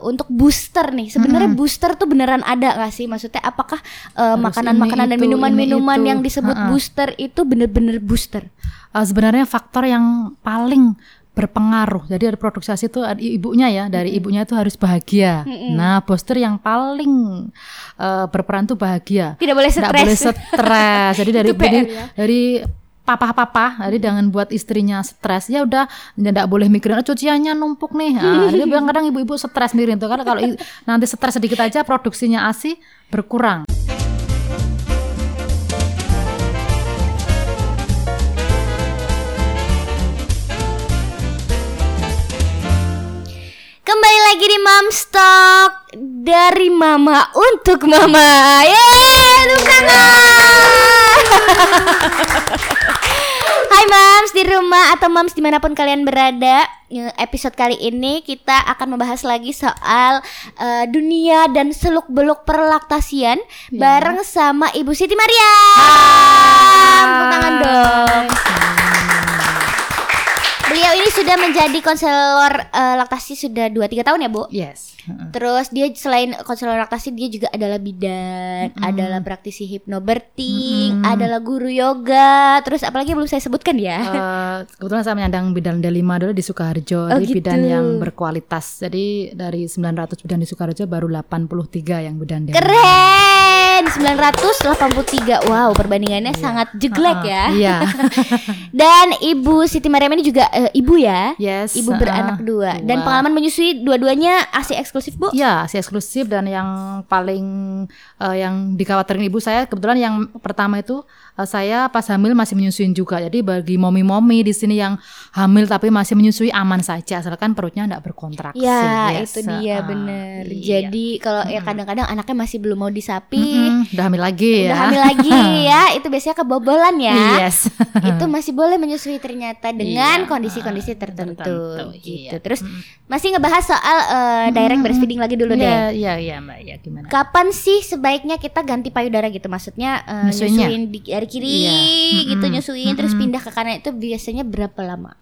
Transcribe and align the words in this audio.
Untuk 0.00 0.28
booster 0.30 0.94
nih, 0.94 1.10
sebenarnya 1.10 1.50
Mm-mm. 1.50 1.58
booster 1.58 1.94
tuh 1.98 2.06
beneran 2.06 2.42
ada 2.46 2.78
gak 2.78 2.92
sih? 2.94 3.06
Maksudnya 3.10 3.42
apakah 3.42 3.78
Harus 4.14 4.40
makanan-makanan 4.40 5.06
ini, 5.06 5.12
dan 5.14 5.18
minuman-minuman 5.18 6.00
yang 6.06 6.20
disebut 6.22 6.54
Ha-ha. 6.54 6.68
booster 6.70 7.14
itu 7.18 7.40
bener-bener 7.42 7.98
booster? 7.98 8.48
Uh, 8.94 9.04
sebenarnya 9.04 9.44
faktor 9.44 9.84
yang 9.84 10.34
paling 10.40 10.96
berpengaruh. 11.38 12.10
Jadi 12.10 12.34
dari 12.34 12.38
produksi 12.38 12.74
itu 12.74 12.98
ada 13.06 13.22
ibunya 13.22 13.70
ya, 13.70 13.84
dari 13.86 14.10
ibunya 14.18 14.42
itu 14.42 14.58
harus 14.58 14.74
bahagia. 14.74 15.46
Mm-mm. 15.46 15.78
Nah, 15.78 16.02
booster 16.02 16.34
yang 16.34 16.58
paling 16.58 17.46
uh, 17.94 18.26
berperan 18.26 18.66
tuh 18.66 18.74
bahagia. 18.74 19.38
Tidak 19.38 19.54
boleh 19.54 19.70
stres. 19.70 20.02
boleh 20.02 20.18
stres. 20.18 21.12
Jadi 21.14 21.30
dari 21.38 21.50
PR 21.54 21.74
ya. 21.86 22.04
dari 22.18 22.42
papa-papa, 23.08 23.88
jadi 23.88 24.12
jangan 24.12 24.28
buat 24.28 24.52
istrinya 24.52 25.00
stres. 25.00 25.48
Ya 25.48 25.64
udah, 25.64 25.88
tidak 26.12 26.44
boleh 26.44 26.68
mikirin 26.68 27.00
oh, 27.00 27.06
cuciannya 27.08 27.56
numpuk 27.56 27.96
nih. 27.96 28.20
Nah, 28.20 28.52
jadi 28.52 28.68
kadang 28.68 29.08
ibu-ibu 29.08 29.40
stres 29.40 29.72
mikirin 29.72 29.96
tuh 29.96 30.12
karena 30.12 30.28
kalau 30.28 30.44
nanti 30.84 31.08
stres 31.08 31.40
sedikit 31.40 31.64
aja 31.64 31.80
produksinya 31.88 32.52
ASI 32.52 32.76
berkurang. 33.08 33.64
Lagi 44.38 44.54
di 44.54 44.62
Mom 44.62 44.86
Stock 44.94 45.90
dari 46.22 46.70
Mama 46.70 47.26
untuk 47.34 47.90
Mama. 47.90 48.62
Yeay, 48.62 49.50
tangan. 49.66 50.06
Hai 53.74 53.84
Moms 53.90 54.30
di 54.30 54.46
rumah 54.46 54.94
atau 54.94 55.10
Moms 55.10 55.34
di 55.34 55.42
mana 55.42 55.58
pun 55.58 55.74
kalian 55.74 56.06
berada. 56.06 56.70
Episode 57.18 57.58
kali 57.58 57.82
ini 57.82 58.22
kita 58.22 58.62
akan 58.78 58.94
membahas 58.94 59.26
lagi 59.26 59.50
soal 59.50 60.22
eh, 60.54 60.86
dunia 60.86 61.50
dan 61.50 61.74
seluk 61.74 62.06
beluk 62.06 62.46
perlaktasian 62.46 63.42
bareng 63.74 64.22
sama 64.22 64.70
Ibu 64.70 64.94
Siti 64.94 65.18
Maria. 65.18 65.50
Tepuk 67.02 67.26
tangan 67.26 67.54
dong. 67.58 68.26
Beliau 70.78 70.94
ini 70.94 71.10
sudah 71.10 71.34
menjadi 71.34 71.78
konselor 71.82 72.54
eh, 72.70 72.94
laktasi 73.02 73.34
sudah 73.34 73.66
2-3 73.66 73.98
tahun 73.98 74.22
ya 74.22 74.30
Bu? 74.30 74.46
Yes. 74.54 74.94
Heeh. 75.10 75.34
Terus 75.34 75.74
dia 75.74 75.90
selain 75.90 76.38
konselor 76.46 76.78
laktasi 76.78 77.10
dia 77.10 77.26
juga 77.26 77.50
adalah 77.50 77.82
bidan, 77.82 78.70
adalah 78.78 79.18
praktisi 79.18 79.66
hypnobirthing, 79.66 81.02
adalah 81.02 81.42
guru 81.42 81.66
yoga, 81.66 82.62
terus 82.62 82.86
apalagi 82.86 83.10
belum 83.10 83.26
saya 83.26 83.42
sebutkan 83.42 83.74
ya. 83.74 83.98
Eh, 83.98 84.56
kebetulan 84.78 85.02
saya 85.02 85.18
menyandang 85.18 85.50
bidan 85.50 85.82
D5 85.82 85.98
dulu 86.14 86.30
di 86.30 86.44
Sukoharjo, 86.46 87.10
Oh, 87.10 87.18
jadi 87.18 87.26
gitu. 87.26 87.36
bidan 87.42 87.60
yang 87.66 87.86
berkualitas. 87.98 88.78
Jadi 88.78 89.34
dari 89.34 89.66
900 89.66 90.14
bidan 90.22 90.38
di 90.38 90.46
Sukoharjo 90.46 90.86
baru 90.86 91.10
83 91.10 92.06
yang 92.06 92.22
bidan 92.22 92.46
D5. 92.46 92.54
Keren 92.54 93.82
983 93.88 95.46
Wow 95.46 95.70
perbandingannya 95.70 96.34
sangat 96.34 96.74
jeglek 96.74 97.22
ya 97.22 97.44
Iya. 97.48 97.76
Dan 98.74 99.14
Ibu 99.16 99.64
Siti 99.64 99.86
Mariam 99.86 100.12
ini 100.12 100.26
juga 100.26 100.50
ibu 100.70 100.94
ya 100.94 101.32
Yes. 101.36 101.74
Ibu 101.74 101.88
uh-uh. 101.88 101.98
beranak 101.98 102.38
dua 102.40 102.78
Dan 102.78 102.98
Dua. 102.98 103.04
pengalaman 103.04 103.32
menyusui 103.32 103.80
dua-duanya 103.80 104.48
ASI 104.50 104.74
eksklusif 104.74 105.14
Bu 105.14 105.30
Ya, 105.30 105.64
si 105.64 105.76
eksklusif 105.76 106.24
dan 106.24 106.44
yang 106.44 106.68
paling 107.04 107.46
eh, 108.16 108.36
yang 108.38 108.74
dikhawatirkan 108.74 109.22
ibu 109.22 109.38
saya 109.38 109.64
kebetulan 109.64 109.98
yang 109.98 110.14
pertama 110.36 110.78
itu 110.78 111.02
eh, 111.34 111.44
saya 111.44 111.86
pas 111.86 112.04
hamil 112.04 112.32
masih 112.32 112.54
menyusuin 112.54 112.90
juga. 112.90 113.18
Jadi 113.18 113.40
bagi 113.40 113.76
momi-momi 113.76 114.40
di 114.40 114.50
sini 114.50 114.76
yang 114.76 114.96
hamil 115.32 115.64
tapi 115.64 115.88
masih 115.88 116.14
menyusui 116.14 116.50
aman 116.50 116.80
saja 116.80 117.18
asalkan 117.18 117.52
perutnya 117.52 117.84
tidak 117.84 118.04
berkontraksi. 118.04 118.58
Ya 118.58 119.10
Yes, 119.14 119.32
itu 119.32 119.46
dia 119.46 119.78
uh-uh. 119.78 119.86
bener 119.86 120.42
Iya. 120.44 120.86
Jadi 120.86 121.06
kalau 121.18 121.42
ya 121.44 121.60
kadang-kadang 121.60 122.06
anaknya 122.06 122.36
masih 122.36 122.58
belum 122.58 122.78
mau 122.78 122.90
disapi 122.90 123.38
Mm-mm, 123.38 123.92
udah 123.92 124.04
hamil 124.04 124.22
lagi 124.22 124.54
Udah 124.62 124.70
ya. 124.70 124.82
hamil 124.82 125.00
lagi 125.02 125.40
ya 125.70 125.82
Itu 125.94 126.06
biasanya 126.08 126.36
kebobolan 126.36 126.96
ya 126.96 127.16
Yes. 127.40 127.68
itu 127.98 128.24
masih 128.26 128.52
boleh 128.52 128.76
menyusui 128.76 129.18
ternyata 129.18 129.70
dengan 129.74 130.18
Iya, 130.20 130.28
kondisi-kondisi 130.60 130.92
tertentu, 130.98 131.38
tertentu, 131.38 131.84
gitu. 132.00 132.28
iya. 132.28 132.38
Terus 132.38 132.60
masih 133.06 133.28
ngebahas 133.32 133.64
soal 133.64 133.96
eh, 134.08 134.46
direct 134.52 134.82
breastfeeding 134.82 135.20
lagi 135.20 135.36
dulu 135.38 135.54
deh. 135.54 135.64
Iya, 135.64 135.88
iya, 135.90 136.12
iya, 136.18 136.36
Mbak. 136.38 136.58
Ya 136.62 136.76
gimana? 136.78 137.06
Kapan 137.06 137.50
sih 137.50 137.80
sebaiknya 137.80 138.36
kita 138.36 138.60
ganti 138.62 138.88
payudara 138.88 139.28
gitu? 139.28 139.46
Maksudnya 139.46 140.02
Nyusuinnya? 140.26 140.66
nyusuin 140.68 140.82
di 140.88 140.98
dari 141.02 141.26
kiri 141.26 141.48
Iya. 141.48 141.78
gitu 142.34 142.44
nyusuin 142.48 142.92
terus 142.94 143.14
pindah 143.14 143.40
ke 143.40 143.50
kanan 143.50 143.78
itu 143.80 143.90
biasanya 143.90 144.42
berapa 144.42 144.80
lama? 144.82 145.14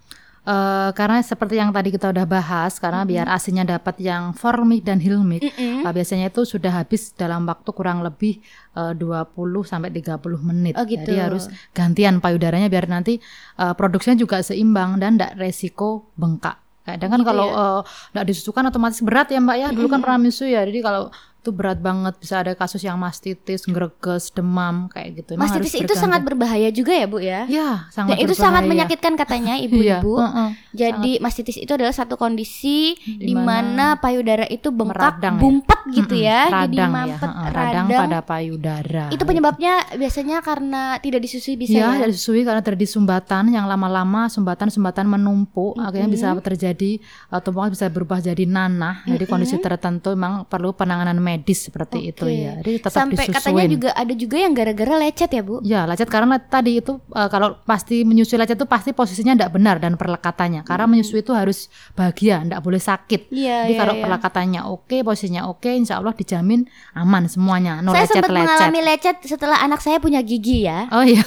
Eh, 0.46 0.90
karena 0.94 1.18
seperti 1.26 1.58
yang 1.58 1.74
tadi 1.74 1.90
kita 1.90 2.14
udah 2.14 2.22
bahas, 2.22 2.78
karena 2.78 3.02
biar 3.02 3.26
asinya 3.26 3.66
dapat 3.66 3.98
yang 3.98 4.30
formik 4.30 4.86
dan 4.86 5.02
hilmik, 5.02 5.42
Mm-mm. 5.42 5.82
eh, 5.82 5.90
biasanya 5.90 6.30
itu 6.30 6.46
sudah 6.46 6.70
habis 6.70 7.10
dalam 7.18 7.42
waktu 7.50 7.66
kurang 7.74 8.06
lebih 8.06 8.38
eh, 8.78 8.94
20 8.94 9.34
sampai 9.66 9.90
30 9.90 10.38
menit. 10.46 10.78
Oh, 10.78 10.86
gitu. 10.86 11.02
Jadi 11.02 11.18
harus 11.18 11.50
gantian 11.74 12.22
payudaranya 12.22 12.70
biar 12.70 12.86
nanti 12.86 13.18
eh, 13.58 13.74
produksinya 13.74 14.14
juga 14.14 14.38
seimbang 14.38 15.02
dan 15.02 15.18
tidak 15.18 15.34
resiko 15.34 16.14
bengkak. 16.14 16.62
Kadang 16.86 17.10
kan 17.10 17.20
Gitu 17.26 17.30
kalau 17.34 17.46
ya. 17.50 17.82
tidak 18.14 18.24
disusukan 18.30 18.62
otomatis 18.70 19.02
berat 19.02 19.26
ya 19.34 19.42
Mbak 19.42 19.56
ya. 19.58 19.68
Dulu 19.74 19.90
kan 19.90 19.98
pernah 19.98 20.22
menyusui 20.22 20.54
ya. 20.54 20.62
Jadi 20.62 20.78
kalau 20.78 21.10
itu 21.46 21.54
berat 21.54 21.78
banget 21.78 22.18
bisa 22.18 22.42
ada 22.42 22.52
kasus 22.52 22.82
yang 22.82 22.98
mastitis, 22.98 23.62
greges, 23.64 24.34
demam 24.34 24.90
kayak 24.90 25.22
gitu. 25.22 25.38
Emang 25.38 25.46
Mastitis 25.46 25.70
harus 25.72 25.86
itu 25.86 25.94
sangat 25.94 26.26
berbahaya 26.26 26.66
juga 26.68 26.90
ya 26.90 27.06
bu 27.06 27.22
ya? 27.22 27.46
ya 27.46 27.86
Dan 27.86 27.94
sangat 27.94 28.16
itu 28.18 28.34
sangat 28.34 28.66
berbahaya. 28.66 28.70
menyakitkan 28.82 29.14
katanya 29.14 29.54
Iya, 29.54 29.64
ibu-ibu. 29.64 30.12
heeh. 30.18 30.48
Jadi 30.76 31.18
mastitis 31.24 31.56
itu 31.56 31.72
adalah 31.72 31.96
satu 31.96 32.20
kondisi 32.20 32.92
di 33.00 33.32
mana 33.32 33.96
payudara 33.96 34.44
itu 34.46 34.68
bengkak, 34.68 35.16
Meradang 35.16 35.34
ya. 35.36 35.40
bumpet 35.40 35.80
gitu 35.86 36.14
ya, 36.18 36.40
jadi 36.46 36.52
radang 36.52 36.90
ya, 36.90 36.96
mampet, 36.98 37.30
heeh, 37.30 37.48
radang 37.54 37.86
pada 37.88 38.18
payudara. 38.20 39.04
Itu 39.08 39.22
penyebabnya 39.24 39.72
biasanya 39.96 40.36
karena 40.44 41.00
tidak 41.00 41.24
disusui 41.24 41.56
bisa 41.56 41.78
ya? 41.78 41.96
dari 41.96 42.12
susui 42.12 42.44
karena 42.44 42.60
terjadi 42.60 42.86
sumbatan 42.98 43.54
yang 43.54 43.64
lama-lama 43.64 44.28
sumbatan-sumbatan 44.28 45.06
menumpuk, 45.08 45.78
akhirnya 45.80 46.10
bisa 46.10 46.28
terjadi 46.42 47.00
uh, 47.32 47.40
tumpukan 47.40 47.72
bisa 47.72 47.86
berubah 47.88 48.20
jadi 48.20 48.44
nanah. 48.44 49.06
Jadi 49.06 49.24
kondisi 49.24 49.56
tertentu 49.62 50.12
memang 50.12 50.44
perlu 50.44 50.76
penanganan 50.76 51.16
medis 51.22 51.70
seperti 51.70 52.12
itu 52.12 52.26
ya. 52.28 52.60
Jadi 52.60 52.82
tetap 52.82 53.06
Sampai 53.06 53.24
disusuin. 53.24 53.36
katanya 53.40 53.64
juga 53.70 53.90
ada 53.96 54.14
juga 54.14 54.36
yang 54.36 54.52
gara-gara 54.52 54.94
lecet 55.00 55.30
ya 55.32 55.42
bu? 55.42 55.56
Ya, 55.62 55.88
lecet 55.88 56.10
karena 56.10 56.36
tadi 56.42 56.82
itu 56.82 56.98
uh, 57.14 57.28
kalau 57.30 57.56
pasti 57.64 58.02
menyusui 58.02 58.36
lecet 58.36 58.58
itu 58.58 58.66
pasti 58.68 58.90
posisinya 58.90 59.32
tidak 59.38 59.50
benar 59.54 59.78
dan 59.78 59.94
perlekatannya. 59.94 60.65
Karena 60.66 60.84
menyusui 60.84 61.22
itu 61.22 61.30
harus 61.30 61.70
bahagia, 61.94 62.42
tidak 62.42 62.60
boleh 62.60 62.76
sakit. 62.76 63.30
Iya, 63.30 63.70
Jadi 63.70 63.72
iya, 63.72 63.80
kalau 63.80 63.94
iya. 63.94 64.02
perlekatannya 64.02 64.60
oke, 64.66 64.96
posisinya 65.00 65.42
oke, 65.46 65.70
insya 65.70 65.96
Allah 65.96 66.12
dijamin 66.12 66.66
aman 66.92 67.30
semuanya. 67.30 67.78
No 67.80 67.94
saya 67.94 68.04
sempat 68.04 68.28
lecet-lecet. 68.28 68.42
mengalami 68.50 68.80
lecet 68.82 69.16
setelah 69.24 69.58
anak 69.60 69.78
saya 69.78 69.96
punya 69.96 70.20
gigi 70.20 70.66
ya. 70.66 70.90
Oh 70.90 71.06
iya. 71.06 71.22